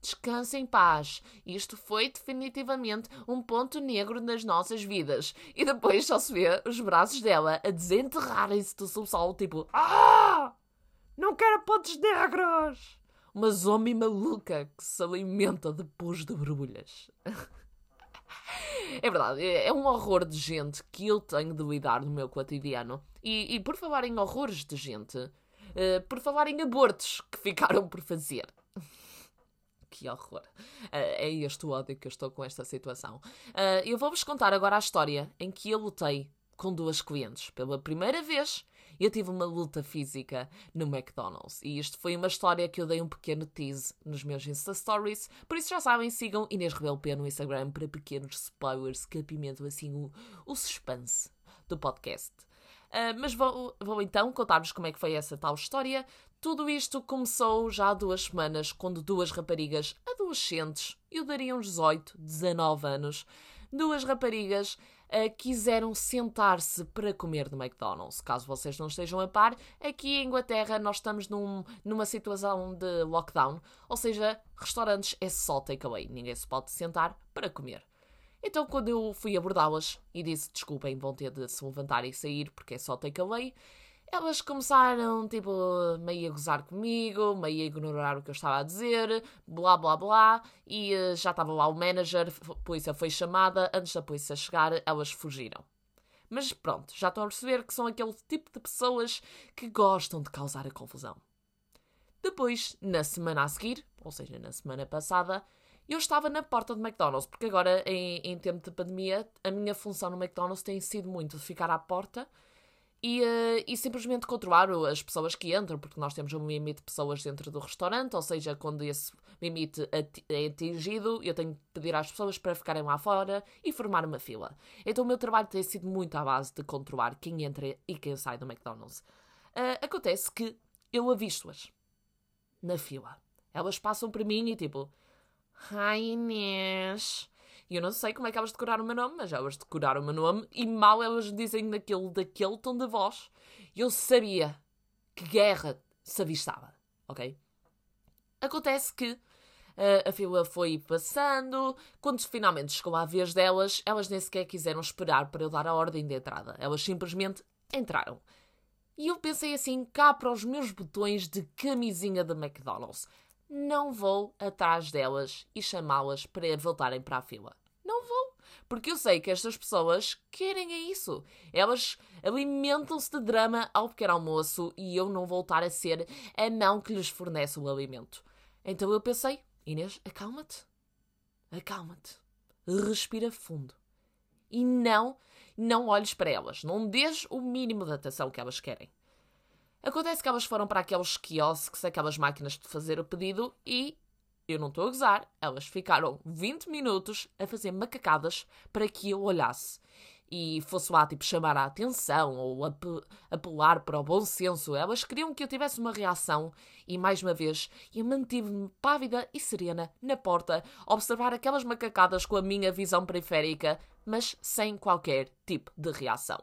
Descanse 0.00 0.56
em 0.56 0.66
paz. 0.66 1.22
Isto 1.44 1.76
foi 1.76 2.08
definitivamente 2.08 3.08
um 3.26 3.42
ponto 3.42 3.80
negro 3.80 4.20
nas 4.20 4.44
nossas 4.44 4.82
vidas. 4.82 5.34
E 5.54 5.64
depois 5.64 6.06
só 6.06 6.18
se 6.18 6.32
vê 6.32 6.62
os 6.66 6.80
braços 6.80 7.20
dela 7.20 7.60
a 7.64 7.70
desenterrarem-se 7.70 8.76
do 8.76 8.86
subsolo, 8.86 9.34
tipo: 9.34 9.68
Ah! 9.72 10.54
Não 11.16 11.34
quero 11.34 11.62
pontos 11.62 11.96
negros! 11.98 12.98
Uma 13.34 13.50
zombie 13.50 13.94
maluca 13.94 14.70
que 14.76 14.84
se 14.84 15.02
alimenta 15.02 15.72
de 15.72 15.82
de 15.82 16.34
borbulhas. 16.34 17.10
É 19.00 19.10
verdade, 19.10 19.44
é 19.44 19.72
um 19.72 19.86
horror 19.86 20.24
de 20.24 20.36
gente 20.36 20.82
que 20.90 21.06
eu 21.06 21.20
tenho 21.20 21.54
de 21.54 21.62
lidar 21.62 22.04
no 22.04 22.10
meu 22.10 22.28
cotidiano. 22.28 23.02
E, 23.22 23.54
e 23.54 23.60
por 23.60 23.76
falar 23.76 24.04
em 24.04 24.18
horrores 24.18 24.64
de 24.64 24.74
gente, 24.76 25.18
uh, 25.18 26.02
por 26.08 26.18
falar 26.20 26.48
em 26.48 26.60
abortos 26.60 27.20
que 27.30 27.38
ficaram 27.38 27.86
por 27.88 28.00
fazer 28.00 28.46
que 29.90 30.08
horror. 30.08 30.42
Uh, 30.84 30.88
é 30.92 31.30
este 31.30 31.66
o 31.66 31.70
ódio 31.70 31.96
que 31.96 32.06
eu 32.06 32.10
estou 32.10 32.30
com 32.30 32.44
esta 32.44 32.64
situação. 32.64 33.20
Uh, 33.48 33.84
eu 33.84 33.98
vou-vos 33.98 34.24
contar 34.24 34.52
agora 34.52 34.76
a 34.76 34.80
história 34.80 35.30
em 35.38 35.50
que 35.50 35.70
eu 35.70 35.78
lutei 35.78 36.30
com 36.56 36.72
duas 36.72 37.00
clientes. 37.00 37.50
Pela 37.50 37.78
primeira 37.78 38.20
vez, 38.22 38.64
eu 39.04 39.10
tive 39.10 39.30
uma 39.30 39.44
luta 39.44 39.82
física 39.82 40.48
no 40.74 40.86
McDonald's. 40.86 41.60
E 41.62 41.78
isto 41.78 41.98
foi 41.98 42.16
uma 42.16 42.26
história 42.26 42.68
que 42.68 42.80
eu 42.80 42.86
dei 42.86 43.00
um 43.00 43.08
pequeno 43.08 43.46
tease 43.46 43.94
nos 44.04 44.24
meus 44.24 44.46
Insta 44.46 44.74
Stories. 44.74 45.28
Por 45.46 45.56
isso 45.56 45.70
já 45.70 45.80
sabem, 45.80 46.10
sigam 46.10 46.46
Inês 46.50 46.72
Rebelo 46.72 46.98
P 46.98 47.14
no 47.16 47.26
Instagram 47.26 47.70
para 47.70 47.88
pequenos 47.88 48.34
spoilers 48.44 49.06
que 49.06 49.18
apimentam 49.18 49.66
assim 49.66 49.94
o, 49.94 50.10
o 50.44 50.54
suspense 50.54 51.30
do 51.68 51.78
podcast. 51.78 52.32
Uh, 52.88 53.18
mas 53.18 53.34
vou, 53.34 53.76
vou 53.80 54.00
então 54.00 54.32
contar-vos 54.32 54.72
como 54.72 54.86
é 54.86 54.92
que 54.92 54.98
foi 54.98 55.12
essa 55.12 55.36
tal 55.36 55.54
história. 55.54 56.06
Tudo 56.40 56.70
isto 56.70 57.02
começou 57.02 57.70
já 57.70 57.90
há 57.90 57.94
duas 57.94 58.22
semanas, 58.24 58.72
quando 58.72 59.02
duas 59.02 59.30
raparigas 59.30 59.96
adolescentes, 60.06 60.96
eu 61.10 61.24
daria 61.24 61.54
uns 61.54 61.66
18, 61.66 62.16
19 62.16 62.86
anos, 62.86 63.26
duas 63.72 64.04
raparigas 64.04 64.78
uh, 65.08 65.36
quiseram 65.36 65.94
sentar-se 65.94 66.84
para 66.86 67.12
comer 67.12 67.50
no 67.50 67.62
McDonald's. 67.62 68.20
Caso 68.20 68.46
vocês 68.46 68.78
não 68.78 68.86
estejam 68.86 69.20
a 69.20 69.28
par, 69.28 69.56
aqui 69.80 70.16
em 70.16 70.26
Inglaterra 70.26 70.78
nós 70.78 70.96
estamos 70.96 71.28
num, 71.28 71.64
numa 71.84 72.06
situação 72.06 72.74
de 72.74 73.04
lockdown, 73.04 73.60
ou 73.88 73.96
seja, 73.96 74.40
restaurantes 74.56 75.16
é 75.20 75.28
só 75.28 75.60
takeaway, 75.60 76.08
ninguém 76.08 76.34
se 76.34 76.46
pode 76.46 76.70
sentar 76.70 77.18
para 77.32 77.50
comer. 77.50 77.82
Então, 78.42 78.66
quando 78.66 78.88
eu 78.88 79.12
fui 79.12 79.36
abordá-las 79.36 80.00
e 80.14 80.22
disse 80.22 80.50
desculpem, 80.52 80.96
vão 80.96 81.12
ter 81.12 81.30
de 81.30 81.48
se 81.48 81.64
levantar 81.64 82.04
e 82.04 82.12
sair 82.12 82.50
porque 82.52 82.74
é 82.74 82.78
só 82.78 82.96
takeaway, 82.96 83.52
elas 84.12 84.40
começaram, 84.40 85.28
tipo, 85.28 85.50
meio 86.00 86.28
a 86.28 86.32
gozar 86.32 86.62
comigo, 86.64 87.36
meio 87.36 87.62
a 87.62 87.66
ignorar 87.66 88.16
o 88.16 88.22
que 88.22 88.30
eu 88.30 88.32
estava 88.32 88.58
a 88.58 88.62
dizer, 88.62 89.22
blá 89.46 89.76
blá 89.76 89.96
blá, 89.96 90.42
e 90.66 90.94
uh, 90.94 91.16
já 91.16 91.30
estava 91.30 91.52
lá 91.52 91.66
o 91.66 91.74
manager, 91.74 92.32
a 92.48 92.54
polícia 92.56 92.94
foi 92.94 93.10
chamada, 93.10 93.70
antes 93.74 93.92
da 93.92 94.02
polícia 94.02 94.36
chegar, 94.36 94.82
elas 94.86 95.10
fugiram. 95.10 95.64
Mas 96.30 96.52
pronto, 96.52 96.92
já 96.94 97.08
estão 97.08 97.24
a 97.24 97.28
perceber 97.28 97.64
que 97.64 97.72
são 97.72 97.86
aquele 97.86 98.14
tipo 98.28 98.50
de 98.52 98.60
pessoas 98.60 99.22
que 99.56 99.68
gostam 99.68 100.22
de 100.22 100.30
causar 100.30 100.66
a 100.66 100.70
confusão. 100.70 101.16
Depois, 102.22 102.76
na 102.80 103.02
semana 103.04 103.44
a 103.44 103.48
seguir, 103.48 103.84
ou 104.02 104.10
seja, 104.10 104.38
na 104.38 104.52
semana 104.52 104.84
passada, 104.84 105.42
eu 105.88 105.96
estava 105.96 106.28
na 106.28 106.42
porta 106.42 106.74
do 106.74 106.80
McDonald's, 106.80 107.26
porque 107.26 107.46
agora, 107.46 107.82
em, 107.86 108.18
em 108.18 108.38
tempo 108.38 108.62
de 108.62 108.70
pandemia, 108.70 109.26
a 109.42 109.50
minha 109.50 109.74
função 109.74 110.10
no 110.10 110.22
McDonald's 110.22 110.62
tem 110.62 110.80
sido 110.80 111.08
muito 111.08 111.38
de 111.38 111.42
ficar 111.42 111.70
à 111.70 111.78
porta 111.78 112.28
e, 113.02 113.22
uh, 113.22 113.64
e 113.66 113.76
simplesmente 113.76 114.26
controlar 114.26 114.70
as 114.70 115.02
pessoas 115.02 115.34
que 115.34 115.56
entram, 115.56 115.78
porque 115.78 116.00
nós 116.00 116.14
temos 116.14 116.32
um 116.32 116.46
limite 116.46 116.78
de 116.78 116.84
pessoas 116.84 117.22
dentro 117.22 117.50
do 117.50 117.58
restaurante, 117.58 118.14
ou 118.14 118.22
seja, 118.22 118.56
quando 118.56 118.82
esse 118.82 119.12
limite 119.40 119.88
é 119.92 120.46
atingido, 120.46 121.22
eu 121.22 121.32
tenho 121.32 121.54
que 121.54 121.60
pedir 121.72 121.94
às 121.94 122.10
pessoas 122.10 122.38
para 122.38 122.54
ficarem 122.54 122.82
lá 122.82 122.98
fora 122.98 123.44
e 123.64 123.72
formar 123.72 124.04
uma 124.04 124.18
fila. 124.18 124.56
Então 124.84 125.04
o 125.04 125.06
meu 125.06 125.16
trabalho 125.16 125.46
tem 125.46 125.62
sido 125.62 125.86
muito 125.86 126.16
à 126.16 126.24
base 126.24 126.52
de 126.54 126.64
controlar 126.64 127.14
quem 127.20 127.44
entra 127.44 127.76
e 127.86 127.96
quem 127.96 128.16
sai 128.16 128.36
do 128.36 128.44
McDonald's. 128.44 129.00
Uh, 129.50 129.78
acontece 129.80 130.30
que 130.32 130.56
eu 130.92 131.10
avisto-as 131.10 131.70
na 132.60 132.76
fila. 132.76 133.16
Elas 133.54 133.78
passam 133.78 134.10
por 134.10 134.24
mim 134.24 134.50
e 134.50 134.56
tipo, 134.56 134.90
Ai 135.70 136.02
Inês, 136.02 137.28
e 137.70 137.76
eu 137.76 137.82
não 137.82 137.90
sei 137.90 138.14
como 138.14 138.26
é 138.26 138.32
que 138.32 138.38
elas 138.38 138.52
decoraram 138.52 138.82
o 138.82 138.86
meu 138.86 138.96
nome, 138.96 139.16
mas 139.16 139.32
elas 139.32 139.56
decoraram 139.56 140.00
o 140.00 140.04
meu 140.04 140.14
nome 140.14 140.48
e 140.50 140.66
mal 140.66 141.02
elas 141.02 141.32
dizem 141.32 141.68
daquele, 141.68 142.08
daquele 142.10 142.56
tom 142.58 142.76
de 142.76 142.86
voz. 142.86 143.30
Eu 143.76 143.90
sabia 143.90 144.58
que 145.14 145.24
guerra 145.26 145.78
se 146.02 146.22
avistava, 146.22 146.74
ok? 147.06 147.36
Acontece 148.40 148.94
que 148.94 149.12
uh, 149.12 150.08
a 150.08 150.12
fila 150.12 150.44
foi 150.44 150.78
passando. 150.78 151.76
Quando 152.00 152.20
finalmente 152.26 152.72
chegou 152.72 152.96
à 152.96 153.04
vez 153.04 153.34
delas, 153.34 153.82
elas 153.84 154.08
nem 154.08 154.20
sequer 154.20 154.46
quiseram 154.46 154.80
esperar 154.80 155.30
para 155.30 155.42
eu 155.42 155.50
dar 155.50 155.66
a 155.66 155.74
ordem 155.74 156.06
de 156.06 156.14
entrada. 156.14 156.56
Elas 156.58 156.82
simplesmente 156.82 157.44
entraram. 157.74 158.20
E 158.96 159.08
eu 159.08 159.18
pensei 159.18 159.54
assim, 159.54 159.84
cá 159.84 160.14
para 160.14 160.32
os 160.32 160.42
meus 160.42 160.72
botões 160.72 161.28
de 161.28 161.42
camisinha 161.54 162.24
da 162.24 162.34
McDonald's 162.34 163.06
não 163.48 163.92
vou 163.92 164.34
atrás 164.38 164.90
delas 164.90 165.46
e 165.54 165.62
chamá-las 165.62 166.26
para 166.26 166.56
voltarem 166.56 167.00
para 167.00 167.18
a 167.18 167.22
fila. 167.22 167.56
Não 167.84 168.04
vou. 168.04 168.36
Porque 168.68 168.90
eu 168.90 168.96
sei 168.96 169.20
que 169.20 169.30
estas 169.30 169.56
pessoas 169.56 170.20
querem 170.30 170.72
é 170.72 170.78
isso. 170.90 171.24
Elas 171.52 171.96
alimentam-se 172.22 173.10
de 173.10 173.20
drama 173.20 173.70
ao 173.72 173.88
pequeno 173.88 174.14
almoço 174.14 174.72
e 174.76 174.94
eu 174.96 175.08
não 175.08 175.26
voltar 175.26 175.62
a 175.62 175.70
ser 175.70 176.06
a 176.36 176.50
mão 176.50 176.80
que 176.80 176.92
lhes 176.92 177.08
fornece 177.08 177.58
o 177.58 177.68
alimento. 177.68 178.22
Então 178.64 178.92
eu 178.92 179.00
pensei, 179.00 179.40
Inês, 179.64 180.00
acalma-te. 180.04 180.66
Acalma-te. 181.50 182.16
Respira 182.66 183.30
fundo. 183.30 183.74
E 184.50 184.64
não, 184.64 185.16
não 185.56 185.88
olhes 185.88 186.12
para 186.12 186.30
elas. 186.30 186.64
Não 186.64 186.86
dês 186.86 187.26
o 187.30 187.40
mínimo 187.40 187.84
de 187.86 187.92
atenção 187.92 188.30
que 188.30 188.40
elas 188.40 188.60
querem. 188.60 188.90
Acontece 189.82 190.22
que 190.22 190.28
elas 190.28 190.44
foram 190.44 190.66
para 190.66 190.80
aqueles 190.80 191.16
quiosques, 191.16 191.84
aquelas 191.84 192.18
máquinas 192.18 192.58
de 192.58 192.68
fazer 192.68 192.98
o 192.98 193.04
pedido 193.04 193.54
e, 193.64 193.96
eu 194.46 194.58
não 194.58 194.68
estou 194.68 194.84
a 194.84 194.90
gozar, 194.90 195.30
elas 195.40 195.66
ficaram 195.66 196.20
20 196.24 196.68
minutos 196.68 197.28
a 197.38 197.46
fazer 197.46 197.70
macacadas 197.70 198.46
para 198.72 198.88
que 198.88 199.10
eu 199.10 199.22
olhasse 199.22 199.80
e 200.30 200.60
fosse 200.66 200.92
lá, 200.92 201.06
tipo, 201.06 201.24
chamar 201.24 201.56
a 201.56 201.64
atenção 201.64 202.36
ou 202.36 202.64
ap 202.64 202.84
apelar 203.30 203.80
para 203.80 203.98
o 203.98 204.02
bom 204.02 204.20
senso. 204.20 204.74
Elas 204.74 205.04
queriam 205.04 205.34
que 205.34 205.42
eu 205.42 205.48
tivesse 205.48 205.80
uma 205.80 205.92
reação 205.92 206.52
e, 206.86 206.98
mais 206.98 207.22
uma 207.22 207.32
vez, 207.32 207.70
eu 207.94 208.04
mantive-me 208.04 208.68
pávida 208.82 209.28
e 209.32 209.40
serena 209.40 209.90
na 210.02 210.16
porta, 210.16 210.62
a 210.86 210.94
observar 210.94 211.32
aquelas 211.32 211.64
macacadas 211.64 212.26
com 212.26 212.36
a 212.36 212.42
minha 212.42 212.70
visão 212.70 213.06
periférica, 213.06 213.78
mas 214.04 214.36
sem 214.42 214.76
qualquer 214.76 215.30
tipo 215.46 215.72
de 215.76 215.92
reação. 215.92 216.38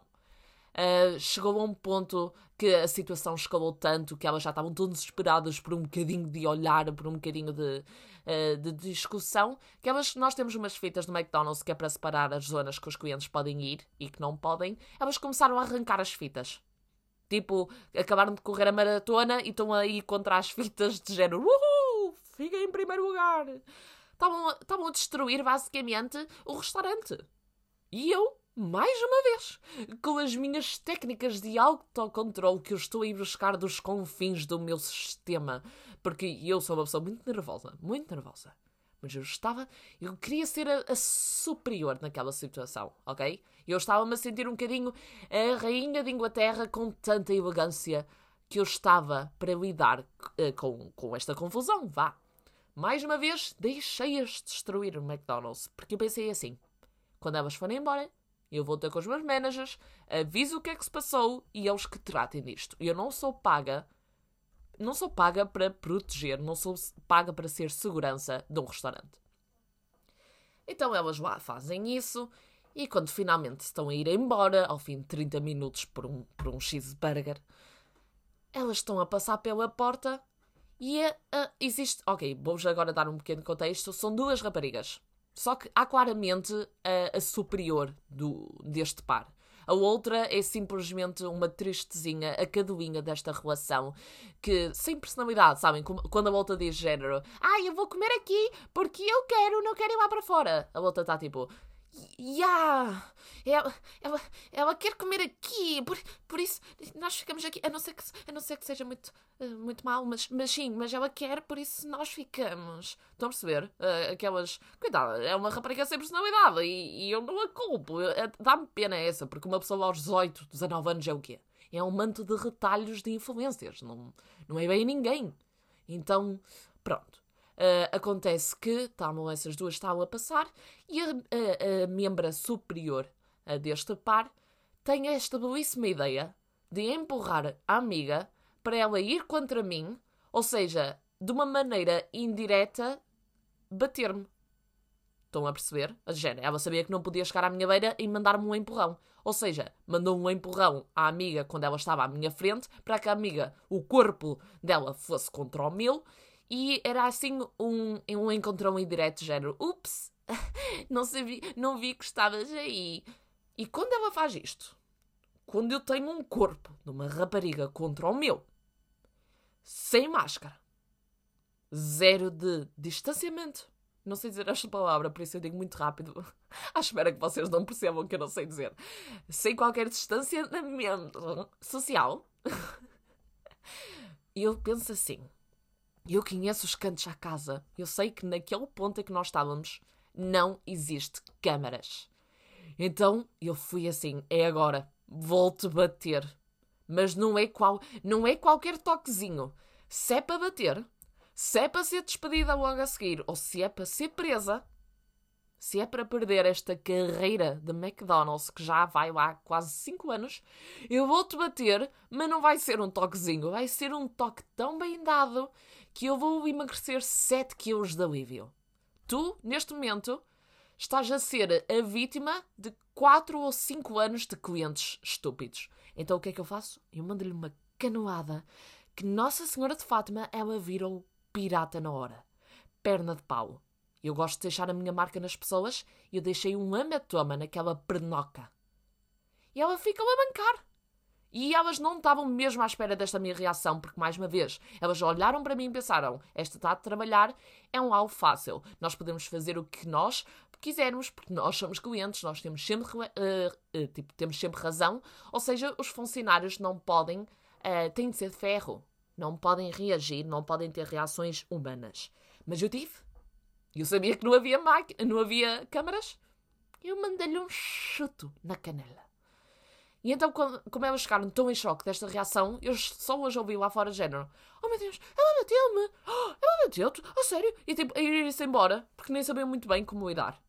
Uh, 0.76 1.18
chegou 1.20 1.60
a 1.60 1.64
um 1.64 1.74
ponto 1.74 2.34
que 2.58 2.74
a 2.76 2.88
situação 2.88 3.36
escalou 3.36 3.72
tanto 3.72 4.18
que 4.18 4.28
elas 4.28 4.44
já 4.44 4.50
estavam 4.50 4.74
todas 4.74 5.00
desesperadas 5.00 5.60
por 5.60 5.74
um 5.74 5.84
bocadinho 5.84 6.28
de 6.28 6.46
olhar, 6.46 6.92
por 6.92 7.08
um 7.08 7.14
bocadinho 7.14 7.54
de, 7.54 7.84
uh, 8.26 8.58
de 8.58 8.72
discussão, 8.74 9.58
que 9.82 9.88
elas, 9.88 10.16
nós 10.16 10.36
temos 10.36 10.54
umas 10.56 10.76
fitas 10.76 11.08
no 11.08 11.18
McDonald's 11.18 11.64
que 11.64 11.72
é 11.72 11.76
para 11.76 11.90
separar 11.90 12.34
as 12.34 12.46
zonas 12.46 12.78
que 12.78 12.90
os 12.90 12.96
clientes 12.98 13.28
podem 13.28 13.62
ir 13.62 13.88
e 14.00 14.10
que 14.10 14.20
não 14.20 14.36
podem, 14.36 14.78
elas 15.00 15.18
começaram 15.18 15.58
a 15.58 15.62
arrancar 15.62 16.02
as 16.02 16.14
fitas. 16.14 16.62
Tipo, 17.30 17.70
acabaram 17.98 18.34
de 18.34 18.42
correr 18.42 18.68
a 18.68 18.72
maratona 18.72 19.42
e 19.42 19.50
estão 19.50 19.74
aí 19.74 20.02
contra 20.02 20.38
as 20.38 20.50
fitas 20.52 21.00
de 21.00 21.14
género. 21.14 21.40
Uhul! 21.40 22.18
Fiquem 22.36 22.66
em 22.66 22.72
primeiro 22.72 23.08
lugar! 23.08 23.48
Estavam 24.14 24.88
a 24.88 24.92
destruir 24.92 25.44
basicamente 25.44 26.26
o 26.46 26.56
restaurante. 26.56 27.18
E 27.92 28.12
eu, 28.12 28.38
mais 28.56 28.98
uma 29.02 29.24
vez, 29.24 29.60
com 30.02 30.18
as 30.18 30.34
minhas 30.34 30.78
técnicas 30.78 31.42
de 31.42 31.58
autocontrole 31.58 32.62
que 32.62 32.72
eu 32.72 32.78
estou 32.78 33.02
a 33.02 33.08
ir 33.08 33.14
buscar 33.14 33.58
dos 33.58 33.82
confins 33.82 34.46
do 34.46 34.58
meu 34.58 34.78
sistema, 34.78 35.62
porque 36.02 36.26
eu 36.42 36.62
sou 36.62 36.78
uma 36.78 36.86
pessoa 36.86 37.04
muito 37.04 37.30
nervosa, 37.30 37.78
muito 37.82 38.10
nervosa. 38.14 38.56
Mas 39.02 39.14
eu 39.14 39.22
estava, 39.22 39.68
eu 40.00 40.16
queria 40.16 40.46
ser 40.46 40.70
a, 40.70 40.86
a 40.88 40.96
superior 40.96 42.00
naquela 42.02 42.32
situação, 42.32 42.94
ok? 43.06 43.44
Eu 43.68 43.78
estava-me 43.78 44.14
a 44.14 44.18
sentir 44.18 44.48
um 44.48 44.52
bocadinho 44.52 44.94
a 45.30 45.58
rainha 45.58 46.02
de 46.02 46.12
Inglaterra 46.12 46.66
com 46.66 46.92
tanta 46.92 47.34
elegância 47.34 48.08
que 48.48 48.58
eu 48.58 48.64
estava 48.64 49.34
para 49.38 49.54
lidar 49.54 50.00
uh, 50.00 50.54
com, 50.56 50.92
com 50.96 51.14
esta 51.14 51.36
confusão, 51.36 51.88
vá. 51.88 52.16
Mais 52.74 53.04
uma 53.04 53.18
vez, 53.18 53.54
deixei-as 53.60 54.42
destruir 54.42 54.98
o 54.98 55.04
McDonald's, 55.04 55.68
porque 55.76 55.96
eu 55.96 56.00
pensei 56.00 56.30
assim, 56.30 56.58
quando 57.20 57.36
elas 57.36 57.56
forem 57.56 57.78
embora, 57.78 58.10
eu 58.56 58.64
vou 58.64 58.78
ter 58.78 58.90
com 58.90 59.00
os 59.00 59.08
meus 59.08 59.24
managers, 59.24 59.78
aviso 60.10 60.58
o 60.58 60.62
que 60.62 60.70
é 60.70 60.76
que 60.76 60.84
se 60.84 60.92
passou 60.92 61.46
e 61.54 61.68
eles 61.68 61.86
que 61.86 62.00
tratem 62.00 62.42
disto. 62.42 62.76
Eu 62.80 62.96
não 62.96 63.12
sou 63.12 63.34
paga, 63.34 63.88
não 64.80 64.94
sou 64.94 65.10
paga 65.10 65.46
para 65.46 65.70
proteger, 65.70 66.42
não 66.42 66.56
sou 66.56 66.76
paga 67.08 67.32
para 67.34 67.48
ser 67.48 67.72
segurança 67.72 68.46
de 68.50 68.60
um 68.60 68.66
restaurante. 68.66 69.20
Então 70.68 70.96
elas 70.96 71.20
lá 71.20 71.40
fazem 71.40 71.96
isso 71.96 72.30
e 72.76 72.88
quando 72.88 73.10
finalmente 73.10 73.62
estão 73.62 73.90
a 73.90 73.96
ir 73.96 74.08
embora, 74.08 74.66
ao 74.66 74.78
fim 74.78 75.00
de 75.00 75.06
30 75.06 75.40
minutos 75.40 75.86
por 75.86 76.06
um, 76.06 76.24
por 76.36 76.48
um 76.48 76.60
cheeseburger, 76.60 77.42
elas 78.52 78.78
estão 78.78 79.00
a 79.00 79.06
passar 79.06 79.38
pela 79.38 79.70
porta 79.70 80.22
e 80.80 81.02
existe. 81.60 82.04
Ok, 82.06 82.36
vou-vos 82.42 82.66
agora 82.66 82.92
dar 82.92 83.08
um 83.08 83.18
pequeno 83.18 83.44
contexto. 83.44 83.94
São 83.94 84.14
duas 84.14 84.42
raparigas. 84.42 85.02
Só 85.36 85.56
que 85.56 85.70
há 85.76 85.86
claramente 85.86 86.54
a, 86.84 87.18
a 87.18 87.22
superior 87.22 87.94
do, 88.10 88.50
deste 88.64 89.04
par. 89.04 89.28
A 89.68 89.74
outra 89.74 90.28
é 90.34 90.42
simplesmente 90.42 91.24
uma 91.26 91.50
tristezinha, 91.50 92.34
a 92.34 92.46
caduinha 92.46 93.02
desta 93.02 93.32
relação, 93.32 93.94
que 94.42 94.72
sem 94.74 94.98
personalidade, 94.98 95.60
sabem? 95.60 95.84
Quando 95.84 96.28
a 96.28 96.32
outra 96.32 96.56
diz 96.56 96.76
género, 96.76 97.22
ah, 97.42 97.62
eu 97.66 97.74
vou 97.74 97.88
comer 97.88 98.12
aqui 98.18 98.52
porque 98.74 99.02
eu 99.02 99.24
quero, 99.24 99.64
não 99.64 99.74
quero 99.74 99.94
ir 99.94 99.98
lá 99.98 100.08
para 100.08 100.22
fora. 100.22 100.70
A 100.74 100.80
outra 100.80 101.02
está 101.02 101.18
tipo, 101.18 101.50
Yeah! 102.20 103.14
Ela, 103.46 103.74
ela, 104.02 104.22
ela 104.52 104.76
quer 104.76 104.96
comer 104.96 105.22
aqui, 105.22 105.82
por, 105.84 105.98
por 106.28 106.40
isso 106.40 106.60
nós 106.96 107.16
ficamos 107.16 107.46
aqui. 107.46 107.60
A 107.64 107.70
não 107.70 107.80
ser 107.80 107.94
que, 107.94 108.04
a 108.28 108.32
não 108.32 108.42
ser 108.42 108.58
que 108.58 108.66
seja 108.66 108.84
muito, 108.84 109.12
uh, 109.40 109.58
muito 109.60 109.86
mal, 109.86 110.04
mas, 110.06 110.28
mas 110.30 110.50
sim, 110.52 110.72
mas 110.72 110.94
ela 110.94 111.10
quer, 111.10 111.42
por 111.42 111.58
isso 111.58 111.88
nós 111.88 112.10
ficamos. 112.10 112.98
Estão 113.12 113.28
a 113.28 113.30
perceber? 113.30 113.66
Uh, 113.80 114.14
aquelas. 114.14 114.60
Cuidado, 114.80 115.22
é 115.22 115.36
uma 115.36 115.50
rapariga 115.50 115.86
sem 115.86 115.98
personalidade 115.98 116.62
e, 116.62 117.08
e 117.08 117.12
eu 117.12 117.22
não 117.22 117.40
a 117.42 117.48
culpo. 117.50 118.02
Eh, 118.02 118.32
dá-me 118.40 118.68
pena 118.68 118.96
essa, 118.96 119.28
porque 119.28 119.48
uma 119.48 119.60
pessoa 119.60 119.86
aos 119.86 120.00
18, 120.00 120.48
19 120.52 120.90
anos 120.90 121.08
é 121.08 121.14
o 121.14 121.20
quê? 121.20 121.40
É 121.72 121.84
um 121.84 121.92
manto 121.92 122.24
de 122.24 122.36
retalhos 122.36 123.02
de 123.04 123.12
influências, 123.12 123.82
não, 123.82 124.14
não 124.48 124.58
é 124.58 124.68
bem 124.68 124.86
ninguém. 124.86 125.34
Então, 125.88 126.40
pronto. 126.84 127.25
Uh, 127.58 127.88
acontece 127.96 128.54
que 128.56 128.70
estavam 128.70 129.32
essas 129.32 129.56
duas 129.56 129.80
a 129.82 130.08
passar 130.08 130.46
e 130.90 131.00
a, 131.02 131.10
a, 131.10 131.84
a 131.84 131.88
membra 131.88 132.34
superior 132.34 133.10
uh, 133.48 133.58
deste 133.58 133.96
par 133.96 134.30
tem 134.84 135.08
esta 135.08 135.40
belíssima 135.40 135.88
ideia 135.88 136.36
de 136.70 136.82
empurrar 136.82 137.56
a 137.68 137.78
amiga 137.78 138.30
para 138.62 138.76
ela 138.78 139.00
ir 139.00 139.26
contra 139.26 139.64
mim, 139.64 139.98
ou 140.34 140.44
seja, 140.44 141.00
de 141.20 141.32
uma 141.32 141.46
maneira 141.46 142.08
indireta, 142.14 143.00
bater-me. 143.72 144.28
Estão 145.26 145.48
a 145.48 145.54
perceber? 145.54 145.96
A 146.06 146.14
género, 146.14 146.46
ela 146.46 146.60
sabia 146.60 146.84
que 146.84 146.92
não 146.92 147.02
podia 147.02 147.26
chegar 147.26 147.46
à 147.46 147.50
minha 147.50 147.68
beira 147.68 147.96
e 147.98 148.08
mandar-me 148.08 148.46
um 148.46 148.56
empurrão. 148.56 148.98
Ou 149.24 149.34
seja, 149.34 149.72
mandou 149.88 150.18
um 150.18 150.30
empurrão 150.30 150.86
à 150.96 151.08
amiga 151.08 151.44
quando 151.44 151.64
ela 151.64 151.78
estava 151.78 152.04
à 152.04 152.08
minha 152.08 152.30
frente, 152.30 152.70
para 152.84 153.00
que 153.00 153.10
a 153.10 153.12
amiga, 153.12 153.54
o 153.70 153.82
corpo 153.82 154.40
dela 154.62 154.94
fosse 154.94 155.32
contra 155.32 155.64
o 155.64 155.72
meu, 155.72 156.04
e 156.50 156.82
era 156.84 157.06
assim 157.06 157.40
um, 157.60 158.00
um 158.10 158.32
encontrão 158.32 158.78
indireto, 158.78 159.24
género, 159.24 159.56
ups, 159.60 160.12
não, 160.90 161.04
sabia, 161.04 161.42
não 161.56 161.78
vi 161.78 161.94
que 161.96 162.04
estavas 162.04 162.52
aí. 162.52 163.04
E 163.58 163.66
quando 163.66 163.94
ela 163.94 164.12
faz 164.12 164.36
isto, 164.36 164.78
quando 165.46 165.72
eu 165.72 165.80
tenho 165.80 166.10
um 166.10 166.24
corpo 166.24 166.78
de 166.84 166.92
uma 166.92 167.08
rapariga 167.08 167.68
contra 167.70 168.08
o 168.08 168.14
meu, 168.14 168.46
sem 169.64 170.08
máscara, 170.08 170.60
zero 171.74 172.30
de 172.30 172.68
distanciamento, 172.78 173.72
não 174.06 174.16
sei 174.16 174.30
dizer 174.30 174.48
esta 174.48 174.68
palavra, 174.68 175.10
por 175.10 175.24
isso 175.24 175.38
eu 175.38 175.42
digo 175.42 175.58
muito 175.58 175.76
rápido, 175.76 176.14
à 176.76 176.80
espera 176.80 177.12
que 177.12 177.20
vocês 177.20 177.50
não 177.50 177.66
percebam 177.66 178.08
que 178.08 178.14
eu 178.14 178.20
não 178.20 178.28
sei 178.28 178.46
dizer, 178.46 178.72
sem 179.30 179.56
qualquer 179.56 179.90
distanciamento 179.90 181.50
social, 181.60 182.30
eu 184.36 184.58
penso 184.60 184.92
assim 184.92 185.28
eu 186.14 186.24
conheço 186.24 186.66
os 186.66 186.76
cantos 186.76 187.08
à 187.08 187.14
casa. 187.14 187.66
Eu 187.78 187.88
sei 187.88 188.12
que 188.12 188.26
naquele 188.26 188.68
ponto 188.68 189.02
em 189.02 189.04
que 189.04 189.12
nós 189.12 189.28
estávamos 189.28 189.82
não 190.14 190.60
existe 190.66 191.22
câmaras. 191.42 192.10
Então 192.78 193.28
eu 193.42 193.56
fui 193.56 193.88
assim, 193.88 194.24
é 194.30 194.46
agora, 194.46 194.88
volto 195.08 195.70
bater. 195.70 196.26
Mas 196.88 197.16
não 197.16 197.38
é, 197.38 197.48
qual, 197.48 197.82
não 198.04 198.28
é 198.28 198.36
qualquer 198.36 198.78
toquezinho. 198.78 199.54
Se 199.90 200.14
é 200.14 200.22
para 200.22 200.38
bater, 200.38 200.86
se 201.34 201.60
é 201.60 201.68
para 201.68 201.84
ser 201.84 202.04
despedida 202.04 202.54
logo 202.54 202.80
a 202.80 202.86
seguir, 202.86 203.24
ou 203.26 203.36
se 203.36 203.64
é 203.64 203.70
para 203.70 203.86
ser 203.86 204.10
presa, 204.10 204.64
se 205.60 205.80
é 205.80 205.86
para 205.86 206.06
perder 206.06 206.46
esta 206.46 206.76
carreira 206.76 207.60
de 207.64 207.72
McDonald's, 207.72 208.50
que 208.50 208.64
já 208.64 208.86
vai 208.86 209.12
lá 209.12 209.36
quase 209.44 209.72
5 209.72 210.12
anos, 210.12 210.44
eu 210.90 211.08
vou-te 211.08 211.38
bater, 211.38 211.90
mas 212.10 212.30
não 212.30 212.42
vai 212.42 212.58
ser 212.58 212.80
um 212.80 212.90
toquezinho, 212.90 213.52
vai 213.52 213.68
ser 213.68 213.94
um 213.94 214.08
toque 214.08 214.44
tão 214.56 214.78
bem 214.78 215.04
dado 215.04 215.50
que 215.94 216.06
eu 216.06 216.18
vou 216.18 216.48
emagrecer 216.48 217.02
7 217.02 217.56
quilos 217.56 217.96
de 217.96 218.04
alívio. 218.04 218.52
Tu, 219.08 219.38
neste 219.44 219.74
momento, 219.74 220.22
estás 220.78 221.10
a 221.12 221.20
ser 221.20 221.66
a 221.70 221.82
vítima 221.82 222.44
de 222.58 222.74
4 222.94 223.40
ou 223.40 223.52
5 223.52 224.00
anos 224.00 224.26
de 224.26 224.36
clientes 224.36 225.00
estúpidos. 225.02 225.70
Então 225.96 226.18
o 226.18 226.20
que 226.20 226.30
é 226.30 226.32
que 226.34 226.42
eu 226.42 226.46
faço? 226.46 226.82
Eu 226.92 227.04
mando-lhe 227.04 227.32
uma 227.32 227.56
canoada 227.78 228.44
que 228.96 229.06
Nossa 229.06 229.46
Senhora 229.46 229.76
de 229.76 229.84
Fátima, 229.84 230.30
ela 230.32 230.58
virou 230.58 231.06
pirata 231.34 231.82
na 231.82 231.92
hora. 231.92 232.24
Perna 232.82 233.16
de 233.16 233.24
pau. 233.24 233.62
Eu 234.06 234.14
gosto 234.14 234.36
de 234.36 234.44
deixar 234.44 234.70
a 234.70 234.74
minha 234.74 234.94
marca 234.94 235.20
nas 235.20 235.36
pessoas 235.36 235.84
e 236.12 236.18
eu 236.18 236.22
deixei 236.22 236.56
um 236.56 236.78
hematoma 236.78 237.36
naquela 237.36 237.76
pernoca. 237.76 238.52
E 239.56 239.60
ela 239.60 239.80
ficou 239.80 240.06
a 240.08 240.26
bancar. 240.28 240.64
E 241.34 241.56
elas 241.56 241.80
não 241.80 241.98
estavam 241.98 242.28
mesmo 242.28 242.62
à 242.62 242.68
espera 242.68 242.96
desta 242.96 243.18
minha 243.18 243.34
reação, 243.34 243.82
porque, 243.82 244.00
mais 244.00 244.16
uma 244.16 244.28
vez, 244.28 244.62
elas 244.80 245.02
olharam 245.02 245.42
para 245.42 245.56
mim 245.56 245.66
e 245.66 245.72
pensaram: 245.72 246.22
esta 246.36 246.58
está 246.58 246.70
a 246.70 246.76
trabalhar, 246.76 247.36
é 247.74 247.82
um 247.82 247.96
algo 247.96 248.12
fácil. 248.12 248.62
Nós 248.80 248.94
podemos 248.94 249.26
fazer 249.26 249.58
o 249.58 249.66
que 249.66 249.88
nós 249.88 250.24
quisermos, 250.62 251.10
porque 251.10 251.34
nós 251.34 251.58
somos 251.58 251.80
clientes, 251.80 252.22
nós 252.22 252.40
temos 252.44 252.64
sempre, 252.64 252.86
uh, 252.96 253.02
uh, 253.02 253.88
tipo, 253.88 254.14
temos 254.14 254.40
sempre 254.40 254.62
razão. 254.62 255.02
Ou 255.32 255.40
seja, 255.40 255.74
os 255.80 255.88
funcionários 255.88 256.60
não 256.60 256.78
podem, 256.78 257.22
uh, 257.22 257.90
têm 257.96 258.12
de 258.12 258.18
ser 258.18 258.30
de 258.30 258.36
ferro, 258.36 258.84
não 259.18 259.36
podem 259.36 259.72
reagir, 259.72 260.24
não 260.24 260.44
podem 260.44 260.70
ter 260.70 260.86
reações 260.86 261.44
humanas. 261.50 262.12
Mas 262.46 262.62
eu 262.62 262.70
tive. 262.70 263.04
E 263.76 263.82
eu 263.82 263.86
sabia 263.86 264.16
que 264.16 264.26
não 264.26 264.34
havia, 264.34 264.58
não 265.06 265.20
havia 265.20 265.68
câmaras. 265.70 266.18
Eu 266.82 267.02
mandei-lhe 267.02 267.38
um 267.38 267.50
chuto 267.50 268.32
na 268.42 268.56
canela. 268.56 269.04
E 270.02 270.14
então, 270.14 270.32
quando, 270.32 270.62
como 270.70 270.86
elas 270.86 271.02
ficaram 271.02 271.30
tão 271.30 271.50
em 271.50 271.56
choque 271.56 271.84
desta 271.84 272.08
reação, 272.08 272.60
eu 272.62 272.76
só 272.76 273.20
hoje 273.20 273.38
ouvi 273.40 273.58
lá 273.58 273.70
fora 273.72 273.92
género: 273.92 274.30
Oh 274.64 274.70
meu 274.70 274.78
Deus, 274.78 275.00
ela 275.18 275.42
bateu-me! 275.42 275.90
Oh, 276.08 276.36
ela 276.42 276.64
bateu-te! 276.64 277.02
Oh 277.18 277.24
sério? 277.24 277.52
E 277.66 277.74
tipo, 277.74 277.98
a 277.98 278.02
ir-se 278.02 278.44
embora, 278.44 278.88
porque 278.96 279.12
nem 279.12 279.24
sabiam 279.24 279.48
muito 279.48 279.68
bem 279.68 279.84
como 279.84 280.08
lidar. 280.08 280.40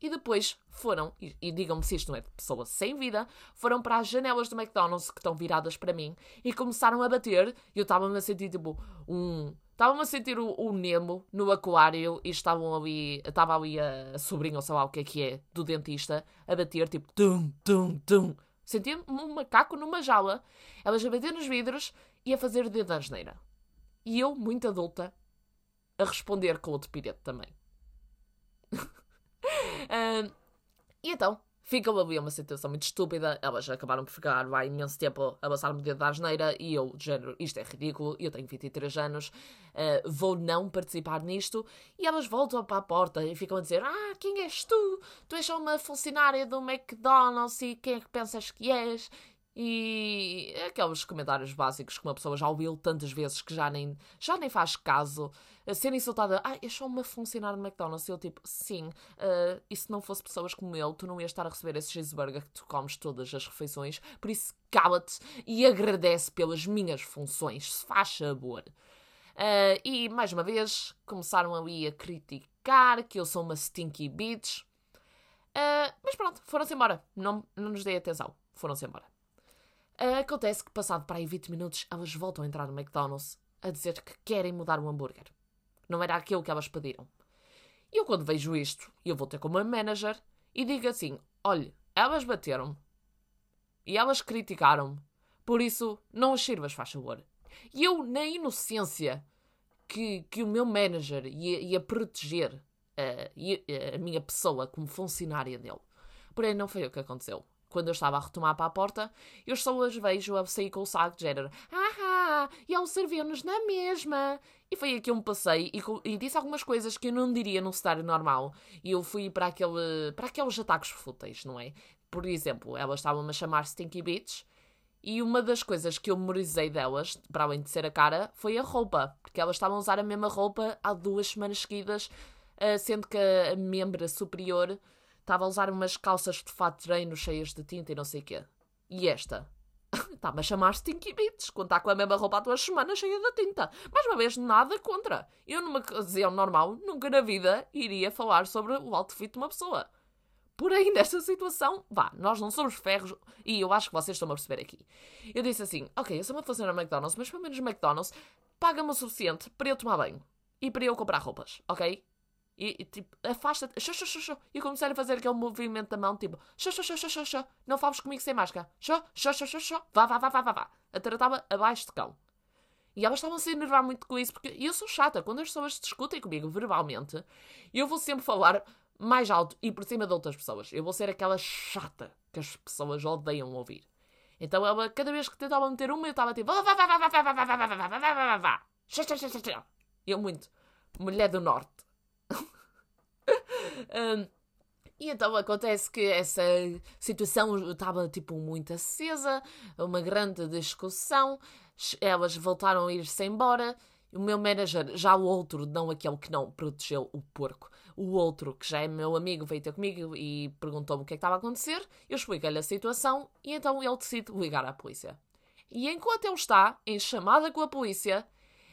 E 0.00 0.08
depois 0.08 0.56
foram, 0.70 1.12
e, 1.20 1.36
e 1.42 1.52
digam-me 1.52 1.82
se 1.82 1.96
isto 1.96 2.10
não 2.10 2.16
é 2.16 2.20
de 2.20 2.30
pessoa 2.30 2.64
sem 2.64 2.96
vida, 2.96 3.26
foram 3.54 3.82
para 3.82 3.98
as 3.98 4.08
janelas 4.08 4.48
do 4.48 4.58
McDonald's 4.58 5.10
que 5.10 5.18
estão 5.18 5.34
viradas 5.34 5.76
para 5.76 5.92
mim 5.92 6.16
e 6.42 6.54
começaram 6.54 7.02
a 7.02 7.08
bater. 7.08 7.54
E 7.74 7.78
eu 7.78 7.82
estava-me 7.82 8.16
a 8.16 8.20
sentir 8.20 8.48
tipo 8.48 8.78
um 9.06 9.52
Estavam 9.80 9.98
a 9.98 10.04
sentir 10.04 10.38
o, 10.38 10.54
o, 10.58 10.74
Nemo 10.74 11.24
no 11.32 11.50
aquário 11.50 12.20
e 12.22 12.28
estavam 12.28 12.76
ali, 12.76 13.22
estava 13.24 13.56
ali 13.56 13.80
a, 13.80 14.18
sobrinha, 14.18 14.56
ou 14.56 14.60
sei 14.60 14.74
lá 14.74 14.84
o 14.84 14.90
que 14.90 15.00
é 15.00 15.04
que 15.04 15.22
é, 15.22 15.40
do 15.54 15.64
dentista, 15.64 16.22
a 16.46 16.54
bater 16.54 16.86
tipo 16.86 17.10
tum, 17.14 17.50
tum, 17.64 17.98
tum. 18.00 18.36
Sentia 18.62 19.02
um 19.08 19.32
macaco 19.32 19.76
numa 19.76 20.02
jaula, 20.02 20.44
elas 20.84 21.02
a 21.02 21.08
bater 21.08 21.32
nos 21.32 21.46
vidros 21.46 21.94
e 22.26 22.34
a 22.34 22.36
fazer 22.36 22.66
o 22.66 22.68
dedo 22.68 22.88
da 22.88 22.96
asneira. 22.96 23.40
E 24.04 24.20
eu, 24.20 24.34
muito 24.34 24.68
adulta, 24.68 25.14
a 25.96 26.04
responder 26.04 26.58
com 26.58 26.72
outro 26.72 26.90
pirete 26.90 27.20
também. 27.24 27.48
uh, 28.74 30.30
e 31.02 31.10
então, 31.10 31.40
Ficam 31.70 31.96
ali 31.96 32.18
uma 32.18 32.32
situação 32.32 32.68
muito 32.68 32.82
estúpida. 32.82 33.38
Elas 33.40 33.70
acabaram 33.70 34.04
por 34.04 34.10
ficar 34.10 34.44
vai 34.48 34.66
imenso 34.66 34.98
tempo 34.98 35.38
a 35.40 35.48
passar-me 35.48 35.80
dedo 35.80 35.98
da 35.98 36.08
asneira 36.08 36.56
e 36.58 36.74
eu, 36.74 36.92
de 36.96 37.04
género, 37.04 37.36
isto 37.38 37.60
é 37.60 37.62
ridículo, 37.62 38.16
eu 38.18 38.28
tenho 38.28 38.44
23 38.44 38.98
anos, 38.98 39.28
uh, 39.28 40.10
vou 40.10 40.34
não 40.34 40.68
participar 40.68 41.22
nisto. 41.22 41.64
E 41.96 42.08
elas 42.08 42.26
voltam 42.26 42.64
para 42.64 42.78
a 42.78 42.82
porta 42.82 43.24
e 43.24 43.36
ficam 43.36 43.56
a 43.56 43.60
dizer: 43.60 43.84
Ah, 43.84 44.14
quem 44.18 44.42
és 44.42 44.64
tu? 44.64 45.00
Tu 45.28 45.36
és 45.36 45.48
uma 45.48 45.78
funcionária 45.78 46.44
do 46.44 46.58
McDonald's 46.58 47.62
e 47.62 47.76
quem 47.76 47.94
é 47.94 48.00
que 48.00 48.08
pensas 48.08 48.50
que 48.50 48.68
és? 48.68 49.08
E 49.54 50.54
aqueles 50.66 51.04
comentários 51.04 51.52
básicos 51.52 51.98
que 51.98 52.04
uma 52.04 52.14
pessoa 52.14 52.36
já 52.36 52.48
ouviu 52.48 52.76
tantas 52.76 53.12
vezes 53.12 53.42
que 53.42 53.54
já 53.54 53.68
nem, 53.68 53.96
já 54.18 54.36
nem 54.36 54.48
faz 54.48 54.76
caso. 54.76 55.30
A 55.66 55.88
insultada, 55.94 56.40
ah, 56.44 56.56
eu 56.62 56.70
sou 56.70 56.86
uma 56.86 57.04
funcionária 57.04 57.56
do 57.56 57.64
McDonald's. 57.64 58.08
Eu 58.08 58.18
tipo, 58.18 58.40
sim, 58.44 58.86
uh, 58.88 59.60
e 59.68 59.76
se 59.76 59.90
não 59.90 60.00
fosse 60.00 60.22
pessoas 60.22 60.54
como 60.54 60.74
eu, 60.76 60.94
tu 60.94 61.06
não 61.06 61.20
ias 61.20 61.30
estar 61.30 61.46
a 61.46 61.48
receber 61.50 61.76
esse 61.76 61.90
cheeseburger 61.92 62.42
que 62.42 62.52
tu 62.52 62.64
comes 62.66 62.96
todas 62.96 63.32
as 63.34 63.46
refeições. 63.46 64.00
Por 64.20 64.30
isso, 64.30 64.54
cala-te 64.70 65.18
e 65.46 65.66
agradece 65.66 66.30
pelas 66.30 66.66
minhas 66.66 67.02
funções, 67.02 67.72
se 67.72 67.86
faz 67.86 68.16
favor. 68.16 68.64
Uh, 69.30 69.80
e 69.84 70.08
mais 70.08 70.32
uma 70.32 70.42
vez 70.42 70.94
começaram 71.06 71.54
ali 71.54 71.86
a 71.86 71.92
criticar 71.92 73.02
que 73.04 73.18
eu 73.18 73.26
sou 73.26 73.42
uma 73.42 73.56
stinky 73.56 74.08
bitch. 74.08 74.62
Uh, 75.50 75.92
mas 76.04 76.14
pronto, 76.14 76.40
foram-se 76.44 76.74
embora. 76.74 77.02
Não, 77.16 77.44
não 77.56 77.70
nos 77.70 77.82
dei 77.82 77.96
atenção. 77.96 78.34
Foram-se 78.54 78.84
embora. 78.84 79.09
Acontece 80.00 80.64
que, 80.64 80.70
passado 80.70 81.04
para 81.04 81.18
aí 81.18 81.26
20 81.26 81.50
minutos, 81.50 81.86
elas 81.90 82.14
voltam 82.14 82.42
a 82.42 82.46
entrar 82.46 82.66
no 82.66 82.72
McDonald's 82.72 83.38
a 83.60 83.70
dizer 83.70 84.00
que 84.00 84.14
querem 84.24 84.50
mudar 84.50 84.80
o 84.80 84.88
hambúrguer. 84.88 85.26
Não 85.90 86.02
era 86.02 86.16
aquilo 86.16 86.42
que 86.42 86.50
elas 86.50 86.68
pediram. 86.68 87.06
E 87.92 87.98
eu, 88.00 88.06
quando 88.06 88.24
vejo 88.24 88.56
isto, 88.56 88.90
eu 89.04 89.14
vou 89.14 89.26
ter 89.26 89.38
como 89.38 89.58
uma 89.58 89.64
manager 89.64 90.18
e 90.54 90.64
digo 90.64 90.88
assim: 90.88 91.18
olha, 91.44 91.70
elas 91.94 92.24
bateram-me 92.24 92.74
e 93.84 93.98
elas 93.98 94.22
criticaram-me, 94.22 94.98
por 95.44 95.60
isso 95.60 95.98
não 96.10 96.32
as 96.32 96.40
sirvas, 96.40 96.72
faz 96.72 96.92
favor. 96.92 97.22
E 97.74 97.84
eu, 97.84 98.02
na 98.02 98.24
inocência 98.24 99.22
que, 99.86 100.22
que 100.30 100.42
o 100.42 100.46
meu 100.46 100.64
manager 100.64 101.26
ia, 101.26 101.60
ia 101.60 101.80
proteger 101.80 102.54
uh, 102.54 103.94
a 103.94 103.98
minha 103.98 104.20
pessoa 104.22 104.66
como 104.66 104.86
funcionária 104.86 105.58
dele, 105.58 105.80
porém 106.34 106.54
não 106.54 106.66
foi 106.66 106.86
o 106.86 106.90
que 106.90 107.00
aconteceu 107.00 107.44
quando 107.70 107.88
eu 107.88 107.92
estava 107.92 108.16
a 108.16 108.20
retomar 108.20 108.54
para 108.54 108.66
a 108.66 108.70
porta, 108.70 109.10
eu 109.46 109.56
só 109.56 109.80
as 109.82 109.96
vejo 109.96 110.36
a 110.36 110.44
sair 110.44 110.68
com 110.68 110.80
o 110.80 110.86
saco 110.86 111.16
de 111.16 111.22
género. 111.22 111.50
Ah, 111.72 112.48
e 112.68 112.74
ele 112.74 112.86
serviu-nos 112.86 113.42
na 113.42 113.64
mesma. 113.64 114.38
E 114.70 114.76
foi 114.76 114.96
aqui 114.96 115.10
um 115.10 115.22
passei 115.22 115.70
e, 115.72 115.82
e, 116.04 116.16
disse 116.16 116.36
algumas 116.36 116.62
coisas 116.62 116.96
que 116.98 117.08
eu 117.08 117.12
não 117.12 117.32
diria 117.32 117.60
num 117.60 117.72
cenário 117.72 118.02
normal. 118.02 118.52
E 118.84 118.90
eu 118.90 119.02
fui 119.02 119.30
para, 119.30 119.46
aquele, 119.46 120.12
para 120.14 120.26
aqueles 120.26 120.58
ataques 120.58 120.90
fúteis, 120.90 121.44
não 121.44 121.58
é? 121.58 121.72
Por 122.10 122.26
exemplo, 122.26 122.76
elas 122.76 123.00
estavam-me 123.00 123.30
a 123.30 123.32
chamar 123.32 123.66
Stinky 123.66 124.02
Bitch. 124.02 124.44
E 125.02 125.22
uma 125.22 125.40
das 125.40 125.62
coisas 125.62 125.96
que 125.98 126.10
eu 126.10 126.16
memorizei 126.16 126.68
delas, 126.68 127.16
para 127.32 127.44
além 127.44 127.62
de 127.62 127.70
ser 127.70 127.86
a 127.86 127.90
cara, 127.90 128.30
foi 128.34 128.58
a 128.58 128.62
roupa. 128.62 129.16
Porque 129.22 129.40
elas 129.40 129.56
estavam 129.56 129.76
a 129.76 129.80
usar 129.80 129.98
a 129.98 130.02
mesma 130.02 130.28
roupa 130.28 130.78
há 130.82 130.92
duas 130.92 131.28
semanas 131.28 131.60
seguidas, 131.60 132.10
eh, 132.58 132.76
sendo 132.76 133.08
que 133.08 133.16
a 133.16 133.56
membra 133.56 134.06
superior 134.08 134.78
Estava 135.20 135.44
a 135.44 135.48
usar 135.48 135.70
umas 135.70 135.96
calças 135.96 136.36
de 136.36 136.50
fato 136.50 136.78
de 136.78 136.84
treino 136.84 137.16
cheias 137.16 137.54
de 137.54 137.62
tinta 137.62 137.92
e 137.92 137.94
não 137.94 138.04
sei 138.04 138.20
o 138.20 138.24
quê. 138.24 138.44
E 138.88 139.08
esta? 139.08 139.48
Está-me 140.12 140.40
a 140.40 140.42
chamar 140.42 140.74
Stinky 140.74 141.12
Bits, 141.12 141.50
quando 141.50 141.66
está 141.66 141.80
com 141.80 141.90
a 141.90 141.94
mesma 141.94 142.16
roupa 142.16 142.38
há 142.38 142.40
duas 142.40 142.60
semanas 142.60 142.98
cheia 142.98 143.18
de 143.18 143.32
tinta. 143.32 143.70
Mais 143.92 144.06
uma 144.06 144.16
vez, 144.16 144.36
nada 144.36 144.78
contra. 144.78 145.28
Eu, 145.46 145.62
numa 145.62 145.78
ocasião 145.78 146.30
normal, 146.30 146.76
nunca 146.76 147.08
na 147.08 147.20
vida 147.20 147.66
iria 147.72 148.10
falar 148.10 148.46
sobre 148.46 148.74
o 148.74 148.94
outfit 148.94 149.32
de 149.32 149.38
uma 149.38 149.48
pessoa. 149.48 149.88
Porém, 150.56 150.92
nesta 150.92 151.20
situação, 151.22 151.84
vá, 151.90 152.12
nós 152.14 152.38
não 152.38 152.50
somos 152.50 152.74
ferros 152.74 153.14
e 153.46 153.60
eu 153.60 153.72
acho 153.72 153.88
que 153.88 153.94
vocês 153.94 154.14
estão 154.14 154.30
a 154.30 154.34
perceber 154.34 154.60
aqui. 154.60 154.86
Eu 155.34 155.42
disse 155.42 155.62
assim: 155.62 155.88
ok, 155.96 156.18
eu 156.18 156.22
sou 156.22 156.36
uma 156.36 156.42
funcionária 156.42 156.74
no 156.74 156.80
McDonald's, 156.80 157.16
mas 157.16 157.30
pelo 157.30 157.42
menos 157.42 157.58
McDonald's 157.58 158.12
paga-me 158.58 158.90
o 158.90 158.94
suficiente 158.94 159.48
para 159.50 159.70
eu 159.70 159.76
tomar 159.76 159.96
banho 159.96 160.22
e 160.60 160.70
para 160.70 160.84
eu 160.84 160.94
comprar 160.94 161.16
roupas, 161.16 161.62
ok? 161.66 162.04
E, 162.60 162.76
e 162.78 162.84
tipo, 162.84 163.16
afasta-te, 163.22 163.80
xô, 163.80 163.94
xô, 163.94 164.04
xô, 164.04 164.20
xô, 164.20 164.36
e 164.52 164.60
começaram 164.60 164.92
a 164.92 164.94
fazer 164.94 165.14
aquele 165.14 165.32
movimento 165.32 165.88
da 165.88 165.96
mão, 165.96 166.14
tipo, 166.14 166.38
xô, 166.58 166.70
xô, 166.70 166.82
xô, 166.82 166.94
xô, 166.94 167.08
xô, 167.08 167.24
xô, 167.24 167.44
não 167.66 167.78
fales 167.78 168.00
comigo 168.00 168.20
sem 168.20 168.34
máscara, 168.34 168.70
xô, 168.78 169.02
xô, 169.14 169.32
xô, 169.32 169.46
xô, 169.46 169.60
xô, 169.60 169.80
vá, 169.94 170.04
vá, 170.04 170.18
vá, 170.18 170.28
vá, 170.28 170.42
vá, 170.42 170.52
vá. 170.52 170.70
A 170.92 171.00
tratava 171.00 171.42
abaixo 171.48 171.86
de 171.86 171.92
cão. 171.92 172.14
E 172.94 173.06
elas 173.06 173.18
estavam 173.18 173.36
a 173.36 173.40
se 173.40 173.50
enervar 173.52 173.82
muito 173.82 174.06
com 174.06 174.18
isso, 174.18 174.32
porque 174.34 174.54
eu 174.58 174.74
sou 174.74 174.86
chata. 174.86 175.22
Quando 175.22 175.40
as 175.40 175.48
pessoas 175.48 175.80
discutem 175.80 176.20
comigo 176.20 176.50
verbalmente, 176.50 177.24
eu 177.72 177.86
vou 177.86 177.96
sempre 177.98 178.22
falar 178.22 178.62
mais 178.98 179.30
alto 179.30 179.56
e 179.62 179.72
por 179.72 179.84
cima 179.84 180.06
de 180.06 180.12
outras 180.12 180.36
pessoas. 180.36 180.70
Eu 180.70 180.84
vou 180.84 180.92
ser 180.92 181.08
aquela 181.08 181.38
chata 181.38 182.12
que 182.30 182.40
as 182.40 182.56
pessoas 182.56 183.02
odeiam 183.02 183.54
ouvir. 183.54 183.88
Então 184.38 184.66
ela, 184.66 184.90
cada 184.90 185.12
vez 185.12 185.30
que 185.30 185.38
tentava 185.38 185.70
meter 185.70 185.90
uma, 185.90 186.06
eu 186.06 186.10
estava 186.10 186.34
tipo. 186.34 186.52
Vá, 186.52 186.60
vá, 186.60 186.74
vá, 186.74 186.86
vá, 186.86 186.98
vá, 186.98 187.08
vá, 187.08 187.22
vá, 187.22 187.32
vá, 187.32 187.44
vá, 187.44 187.56
vá, 187.56 187.66
vá, 187.66 187.76
vá, 187.76 187.88
vá, 187.88 187.88
vá, 187.88 187.98
vá, 187.98 187.98
vá, 187.98 188.14
vá, 188.14 188.24
vá, 188.26 188.36
vá, 188.36 188.62
Eu 190.06 190.18
muito. 190.20 190.50
Mulher 190.98 191.28
do 191.28 191.40
Norte 191.40 191.89
um, 194.18 194.26
e 195.00 195.08
então 195.08 195.34
acontece 195.34 195.90
que 195.90 196.02
essa 196.02 196.42
situação 196.98 197.72
estava 197.72 198.06
tipo 198.08 198.34
muito 198.34 198.74
acesa, 198.74 199.42
uma 199.78 200.00
grande 200.02 200.46
discussão, 200.46 201.38
elas 202.00 202.36
voltaram 202.36 202.86
a 202.86 202.92
ir-se 202.92 203.24
embora. 203.24 203.74
O 204.12 204.18
meu 204.18 204.38
manager, 204.38 204.96
já 204.96 205.14
o 205.14 205.22
outro, 205.22 205.64
não 205.64 205.88
aquele 205.88 206.16
que 206.16 206.32
não 206.32 206.50
protegeu 206.50 207.08
o 207.12 207.22
porco, 207.32 207.70
o 207.96 208.10
outro, 208.10 208.54
que 208.54 208.68
já 208.68 208.80
é 208.80 208.88
meu 208.88 209.14
amigo, 209.16 209.46
veio 209.46 209.62
ter 209.62 209.72
comigo 209.72 210.16
e 210.16 210.48
perguntou-me 210.60 211.04
o 211.04 211.06
que 211.06 211.14
é 211.14 211.16
que 211.16 211.18
estava 211.18 211.36
a 211.36 211.38
acontecer. 211.38 211.80
Eu 212.08 212.16
expliquei-lhe 212.16 212.58
a 212.58 212.62
situação 212.62 213.30
e 213.44 213.54
então 213.54 213.82
ele 213.82 213.96
decide 213.96 214.32
ligar 214.32 214.64
à 214.64 214.72
polícia. 214.72 215.18
E 215.70 215.88
enquanto 215.88 216.24
ele 216.24 216.34
está 216.34 216.76
em 216.84 216.98
chamada 216.98 217.52
com 217.52 217.60
a 217.60 217.68
polícia, 217.68 218.26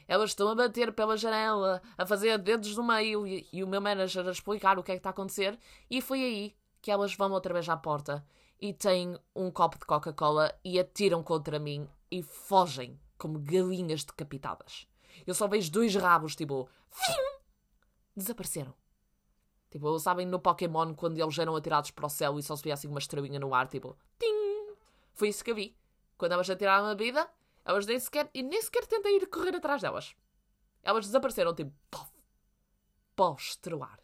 elas 0.08 0.32
estão 0.32 0.48
a 0.50 0.56
bater 0.56 0.94
pela 0.94 1.18
janela, 1.18 1.82
a 1.98 2.06
fazer 2.06 2.38
dedos 2.38 2.76
no 2.76 2.84
meio 2.84 3.28
e, 3.28 3.48
e 3.52 3.64
o 3.64 3.68
meu 3.68 3.82
manager 3.82 4.28
a 4.28 4.32
explicar 4.32 4.80
o 4.80 4.84
que 4.84 4.92
é 4.92 4.96
que 4.96 5.00
está 5.00 5.10
a 5.10 5.12
acontecer. 5.12 5.60
E 5.90 6.02
foi 6.02 6.24
aí 6.24 6.56
que 6.82 6.92
elas 6.92 7.14
vão 7.16 7.32
outra 7.32 7.54
vez 7.54 7.68
à 7.68 7.76
porta 7.76 8.26
e 8.60 8.74
têm 8.74 9.18
um 9.36 9.52
copo 9.52 9.78
de 9.78 9.86
Coca-Cola 9.86 10.54
e 10.64 10.80
atiram 10.80 11.22
contra 11.22 11.60
mim 11.60 11.88
e 12.10 12.24
fogem 12.24 13.00
como 13.18 13.40
galinhas 13.40 14.04
decapitadas. 14.04 14.88
Eu 15.26 15.34
só 15.34 15.48
vejo 15.48 15.72
dois 15.72 15.96
rabos, 15.96 16.36
tipo, 16.36 16.70
desapareceram. 18.16 18.74
Tipo, 19.70 20.00
sabem 20.00 20.26
no 20.26 20.40
Pokémon 20.40 20.94
quando 20.94 21.20
eles 21.20 21.38
eram 21.38 21.56
atirados 21.56 21.92
para 21.92 22.06
o 22.06 22.10
céu 22.10 22.40
e 22.40 22.44
só 22.44 22.56
se 22.56 22.64
via 22.64 22.74
assim 22.74 22.88
uma 22.88 23.00
estrelinha 23.00 23.40
no 23.40 23.54
ar, 23.54 23.68
tipo, 23.68 23.98
tim! 24.18 24.76
Foi 25.14 25.30
isso 25.30 25.44
que 25.44 25.52
eu 25.52 25.56
vi. 25.56 25.76
Quando 26.18 26.32
elas 26.32 26.50
atiraram 26.50 26.86
a 26.86 26.96
vida, 26.96 27.30
elas 27.68 27.86
nem 27.86 28.00
sequer, 28.00 28.30
e 28.34 28.42
nem 28.42 28.62
sequer 28.62 28.86
tentei 28.86 29.18
ir 29.18 29.28
correr 29.28 29.54
atrás 29.54 29.82
delas. 29.82 30.16
Elas 30.82 31.06
desapareceram, 31.06 31.54
tipo, 31.54 31.74
pof, 31.92 32.10
pós-estrelar. 33.14 34.00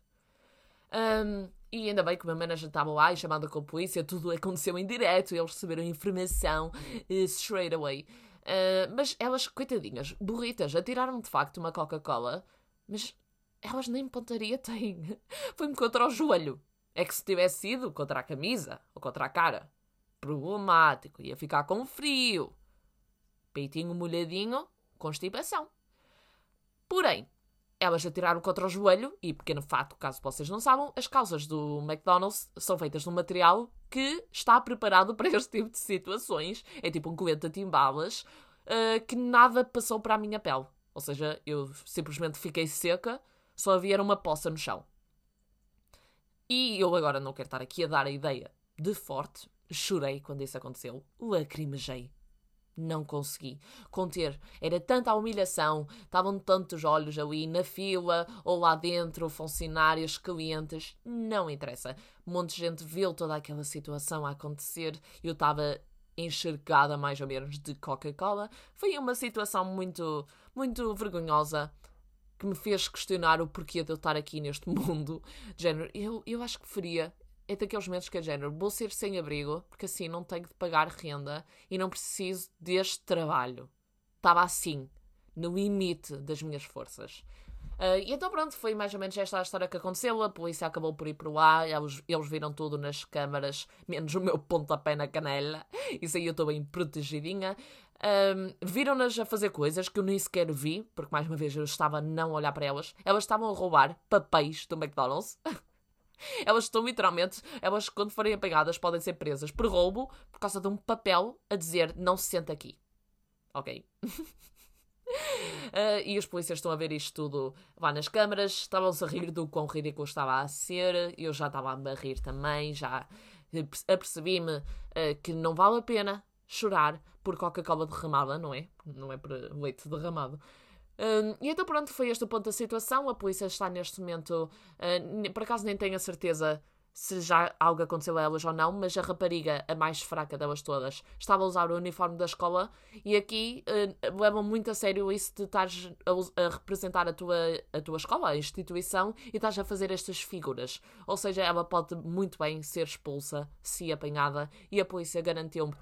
Um, 0.92 1.50
e 1.72 1.88
ainda 1.88 2.04
bem 2.04 2.18
que 2.18 2.26
o 2.26 2.28
meu 2.28 2.36
manager 2.36 2.68
estava 2.68 2.92
lá 2.92 3.14
e 3.14 3.18
chamada 3.18 3.48
com 3.48 3.60
a 3.60 3.64
polícia, 3.64 4.04
tudo 4.04 4.32
aconteceu 4.32 4.78
em 4.78 4.86
direto, 4.86 5.34
eles 5.34 5.54
receberam 5.54 5.82
informação 5.82 6.72
uh, 7.10 7.14
straight 7.24 7.74
away. 7.74 8.06
Uh, 8.42 8.94
mas 8.94 9.16
elas, 9.18 9.48
coitadinhas, 9.48 10.12
burritas, 10.20 10.76
atiraram 10.76 11.22
de 11.22 11.30
facto 11.30 11.58
uma 11.58 11.72
Coca-Cola, 11.72 12.46
mas 12.86 13.16
elas 13.62 13.88
nem 13.88 14.10
pontaria 14.10 14.58
têm. 14.58 15.18
Foi-me 15.56 15.74
contra 15.74 16.06
o 16.06 16.10
joelho. 16.10 16.62
É 16.94 17.06
que 17.06 17.16
se 17.16 17.24
tivesse 17.24 17.60
sido 17.60 17.94
contra 17.94 18.20
a 18.20 18.24
camisa 18.24 18.82
ou 18.94 19.02
contra 19.02 19.24
a 19.24 19.30
cara, 19.30 19.72
problemático, 20.20 21.22
ia 21.22 21.38
ficar 21.38 21.64
com 21.64 21.86
frio 21.86 22.54
peitinho 23.54 23.94
molhadinho, 23.94 24.68
constipação. 24.98 25.68
Porém, 26.88 27.30
elas 27.80 28.06
atiraram 28.06 28.40
contra 28.40 28.66
o 28.66 28.70
joelho, 28.70 29.18
e 29.22 29.34
pequeno 29.34 29.62
fato, 29.62 29.96
caso 29.98 30.22
vocês 30.22 30.50
não 30.50 30.60
saibam, 30.60 30.94
as 30.96 31.08
calças 31.08 31.46
do 31.46 31.80
McDonald's 31.82 32.50
são 32.58 32.78
feitas 32.78 33.04
de 33.04 33.10
um 33.10 33.12
material 33.12 33.70
que 33.90 34.26
está 34.32 34.60
preparado 34.62 35.14
para 35.16 35.28
este 35.30 35.60
tipo 35.60 35.70
de 35.70 35.78
situações. 35.78 36.64
É 36.82 36.90
tipo 36.90 37.10
um 37.10 37.16
colete 37.16 37.48
de 37.48 37.50
timbalas 37.50 38.22
uh, 38.66 39.06
que 39.06 39.16
nada 39.16 39.64
passou 39.64 40.00
para 40.00 40.16
a 40.16 40.18
minha 40.18 40.40
pele. 40.40 40.66
Ou 40.94 41.02
seja, 41.02 41.42
eu 41.46 41.70
simplesmente 41.86 42.38
fiquei 42.38 42.68
seca, 42.68 43.20
só 43.56 43.72
havia 43.74 44.02
uma 44.02 44.16
poça 44.16 44.50
no 44.50 44.58
chão. 44.58 44.86
E 46.50 46.80
eu 46.80 46.94
agora 46.96 47.20
não 47.20 47.34
quero 47.34 47.48
estar 47.48 47.62
aqui 47.62 47.84
a 47.84 47.88
dar 47.88 48.06
a 48.06 48.12
ideia 48.12 48.52
de 48.78 48.94
forte, 48.94 49.50
chorei 49.72 50.20
quando 50.20 50.42
isso 50.42 50.58
aconteceu, 50.58 51.04
lacrimejei 51.20 52.12
não 52.76 53.04
consegui 53.04 53.60
conter. 53.90 54.40
Era 54.62 54.80
tanta 54.80 55.14
humilhação, 55.14 55.88
estavam 56.02 56.40
tantos 56.40 56.84
olhos 56.84 57.18
ali 57.18 57.48
na 57.48 57.64
fila 57.64 58.28
ou 58.44 58.60
lá 58.60 58.76
dentro, 58.76 59.30
funcionários, 59.30 60.18
clientes, 60.18 60.98
não 61.06 61.50
interessa. 61.50 61.96
Um 62.26 62.34
monte 62.34 62.56
de 62.56 62.62
gente 62.62 62.84
viu 62.84 63.14
toda 63.14 63.36
aquela 63.36 63.64
situação 63.64 64.26
a 64.26 64.32
acontecer. 64.32 65.00
Eu 65.24 65.34
estava 65.34 65.80
enxergada 66.18 66.98
mais 66.98 67.20
ou 67.20 67.28
menos 67.28 67.60
de 67.60 67.76
Coca-Cola. 67.76 68.50
Foi 68.76 68.98
uma 68.98 69.16
situação 69.16 69.66
muito, 69.66 70.28
muito 70.56 70.94
vergonhosa 70.96 71.72
que 72.38 72.46
me 72.46 72.56
fez 72.56 72.88
questionar 72.88 73.42
o 73.42 73.48
porquê 73.48 73.84
de 73.84 73.92
eu 73.92 73.96
estar 73.96 74.16
aqui 74.16 74.42
neste 74.42 74.68
mundo. 74.70 75.22
De 75.56 75.64
género, 75.64 75.90
eu, 75.94 76.22
eu 76.26 76.42
acho 76.42 76.60
que 76.60 76.68
faria 76.68 77.14
é 77.54 77.56
daqueles 77.56 77.88
momentos 77.88 78.10
que 78.10 78.18
é 78.18 78.22
género, 78.22 78.52
vou 78.52 78.70
ser 78.70 78.92
sem 78.92 79.18
abrigo, 79.18 79.64
porque 79.70 79.86
assim 79.86 80.08
não 80.08 80.24
tenho 80.24 80.48
de 80.48 80.54
pagar 80.56 80.88
renda 80.88 81.46
e 81.70 81.78
não 81.78 81.90
preciso 81.90 82.50
deste 82.60 83.02
trabalho. 83.02 83.70
Estava 84.18 84.42
assim, 84.42 84.90
no 85.36 85.54
limite 85.54 86.16
das 86.18 86.42
minhas 86.42 86.64
forças. 86.64 87.24
Uh, 87.74 87.98
e 88.06 88.14
então 88.14 88.30
pronto, 88.30 88.56
foi 88.56 88.76
mais 88.76 88.94
ou 88.94 89.00
menos 89.00 89.18
esta 89.18 89.40
a 89.40 89.42
história 89.42 89.68
que 89.68 89.78
aconteceu. 89.78 90.22
A 90.22 90.30
polícia 90.30 90.68
acabou 90.68 90.94
por 90.94 91.08
ir 91.08 91.14
por 91.14 91.32
lá, 91.32 91.68
eles, 91.68 92.02
eles 92.08 92.30
viram 92.30 92.54
tudo 92.54 92.78
nas 92.78 93.04
câmaras, 93.04 93.68
menos 93.88 94.14
o 94.16 94.22
meu 94.22 94.38
pontapé 94.38 94.96
na 94.96 95.08
canela. 95.08 95.66
Isso 96.02 96.18
aí 96.18 96.26
eu 96.26 96.32
estou 96.32 96.46
bem 96.46 96.64
protegidinha. 96.64 97.58
Um, 98.04 98.54
Viram-nas 98.62 99.18
a 99.18 99.26
fazer 99.26 99.50
coisas 99.50 99.88
que 99.88 100.00
eu 100.00 100.04
nem 100.04 100.20
sequer 100.20 100.52
vi, 100.52 100.84
porque 100.94 101.12
mais 101.12 101.26
uma 101.26 101.38
vez 101.38 101.56
eu 101.56 101.64
estava 101.64 101.98
a 101.98 102.02
não 102.02 102.32
olhar 102.34 102.52
para 102.52 102.66
elas. 102.66 102.94
Elas 103.06 103.24
estavam 103.24 103.50
a 103.50 103.54
roubar 103.54 103.98
papéis 104.10 104.66
do 104.66 104.76
McDonald's. 104.76 105.40
elas 106.46 106.66
estão 106.66 106.84
literalmente, 106.86 107.42
elas 107.62 107.90
quando 107.90 108.12
forem 108.12 108.34
apanhadas 108.34 108.78
podem 108.78 109.00
ser 109.02 109.14
presas 109.14 109.52
por 109.52 109.68
roubo 109.68 110.10
por 110.32 110.40
causa 110.40 110.60
de 110.60 110.68
um 110.68 110.78
papel 110.78 111.40
a 111.50 111.56
dizer 111.56 111.96
não 111.96 112.18
se 112.18 112.28
senta 112.28 112.54
aqui. 112.54 112.78
Ok? 113.54 113.86
Uh, 114.08 116.02
e 116.06 116.18
os 116.18 116.26
polícias 116.26 116.58
estão 116.58 116.72
a 116.72 116.76
ver 116.76 116.92
isto 116.92 117.14
tudo 117.14 117.54
lá 117.80 117.94
nas 117.94 118.08
câmaras, 118.08 118.52
estavam-se 118.52 119.04
a 119.04 119.08
rir 119.08 119.32
do 119.32 119.48
quão 119.48 119.66
ridículo 119.66 120.06
estava 120.06 120.42
a 120.42 120.48
ser, 120.48 121.14
eu 121.18 121.32
já 121.32 121.48
estava 121.48 121.72
a 121.72 121.94
rir 121.94 122.20
também, 122.20 122.74
já 122.74 123.08
apercebi-me 123.88 124.58
uh, 124.58 125.22
que 125.22 125.34
não 125.34 125.54
vale 125.54 125.78
a 125.78 125.82
pena 125.82 126.24
chorar 126.48 127.02
por 127.24 127.38
Coca-Cola 127.38 127.86
derramada, 127.86 128.38
não 128.38 128.54
é? 128.54 128.68
Não 128.86 129.12
é 129.12 129.18
por 129.18 129.32
leite 129.32 129.88
derramado. 129.88 130.40
Uh, 130.98 131.36
e 131.42 131.50
então 131.50 131.66
pronto, 131.66 131.92
foi 131.92 132.10
este 132.10 132.24
o 132.24 132.28
ponto 132.28 132.46
da 132.46 132.52
situação. 132.52 133.10
A 133.10 133.16
polícia 133.16 133.46
está 133.46 133.70
neste 133.70 134.00
momento, 134.00 134.50
uh, 134.80 135.34
por 135.34 135.44
acaso 135.44 135.66
nem 135.66 135.76
tenho 135.76 135.96
a 135.96 136.00
certeza 136.00 136.62
se 136.94 137.20
já 137.22 137.54
algo 137.60 137.82
aconteceu 137.82 138.18
a 138.18 138.22
elas 138.22 138.46
ou 138.46 138.54
não, 138.54 138.72
mas 138.72 138.96
a 138.98 139.02
rapariga, 139.02 139.66
a 139.68 139.74
mais 139.74 140.02
fraca 140.02 140.38
delas 140.38 140.62
todas, 140.62 141.04
estava 141.20 141.44
a 141.44 141.48
usar 141.48 141.72
o 141.72 141.76
uniforme 141.76 142.18
da 142.18 142.26
escola 142.26 142.70
e 143.04 143.16
aqui 143.16 143.64
uh, 143.68 144.22
levam 144.22 144.44
muito 144.44 144.70
a 144.70 144.76
sério 144.76 145.12
isso 145.12 145.34
de 145.36 145.44
estares 145.44 145.92
a, 146.06 146.42
a, 146.42 146.50
representar 146.50 147.08
a 147.08 147.14
tua, 147.14 147.36
a 147.74 147.82
tua 147.82 147.98
escola, 147.98 148.30
a 148.30 148.38
instituição, 148.38 149.16
e 149.34 149.38
estás 149.38 149.58
a 149.58 149.64
fazer 149.64 149.92
estas 149.92 150.22
figuras. 150.22 150.82
Ou 151.08 151.18
seja, 151.18 151.42
ela 151.42 151.64
pode 151.64 151.96
muito 151.96 152.38
bem 152.38 152.62
ser 152.62 152.86
expulsa 152.86 153.50
se 153.62 153.92
apanhada 153.92 154.50
e 154.72 154.80
a 154.80 154.86
polícia 154.86 155.22
garantiu 155.22 155.74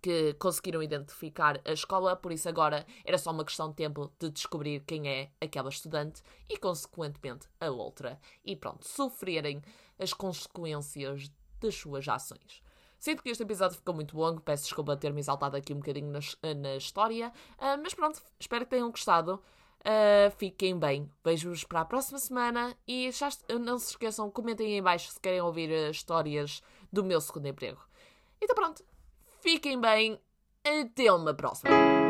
que 0.00 0.34
conseguiram 0.34 0.82
identificar 0.82 1.60
a 1.64 1.72
escola, 1.72 2.16
por 2.16 2.32
isso 2.32 2.48
agora 2.48 2.86
era 3.04 3.18
só 3.18 3.30
uma 3.30 3.44
questão 3.44 3.68
de 3.68 3.76
tempo 3.76 4.12
de 4.18 4.30
descobrir 4.30 4.80
quem 4.86 5.08
é 5.08 5.30
aquela 5.40 5.68
estudante 5.68 6.22
e, 6.48 6.56
consequentemente, 6.56 7.48
a 7.60 7.70
outra. 7.70 8.18
E 8.44 8.56
pronto, 8.56 8.86
sofrerem 8.86 9.62
as 9.98 10.12
consequências 10.12 11.30
das 11.60 11.74
suas 11.74 12.06
ações. 12.08 12.62
Sinto 12.98 13.22
que 13.22 13.28
este 13.28 13.42
episódio 13.42 13.76
ficou 13.76 13.94
muito 13.94 14.16
longo, 14.16 14.40
peço 14.40 14.64
desculpa 14.64 14.96
ter 14.96 15.12
me 15.12 15.20
exaltado 15.20 15.56
aqui 15.56 15.74
um 15.74 15.76
bocadinho 15.76 16.10
na, 16.10 16.20
na 16.54 16.76
história, 16.76 17.30
uh, 17.58 17.80
mas 17.82 17.92
pronto, 17.92 18.22
espero 18.40 18.64
que 18.64 18.70
tenham 18.70 18.90
gostado. 18.90 19.42
Uh, 19.80 20.30
fiquem 20.38 20.78
bem. 20.78 21.10
Vejo-vos 21.22 21.64
para 21.64 21.82
a 21.82 21.84
próxima 21.84 22.18
semana 22.18 22.74
e 22.88 23.10
já, 23.10 23.28
não 23.60 23.78
se 23.78 23.90
esqueçam, 23.90 24.30
comentem 24.30 24.66
aí 24.66 24.72
em 24.78 24.82
baixo 24.82 25.10
se 25.10 25.20
querem 25.20 25.42
ouvir 25.42 25.70
histórias 25.90 26.62
do 26.90 27.04
meu 27.04 27.20
segundo 27.20 27.46
emprego. 27.46 27.86
Então 28.40 28.54
pronto, 28.54 28.82
fiquem 29.44 29.78
bem. 29.78 30.18
Até 30.64 31.12
uma 31.12 31.34
próxima. 31.34 32.03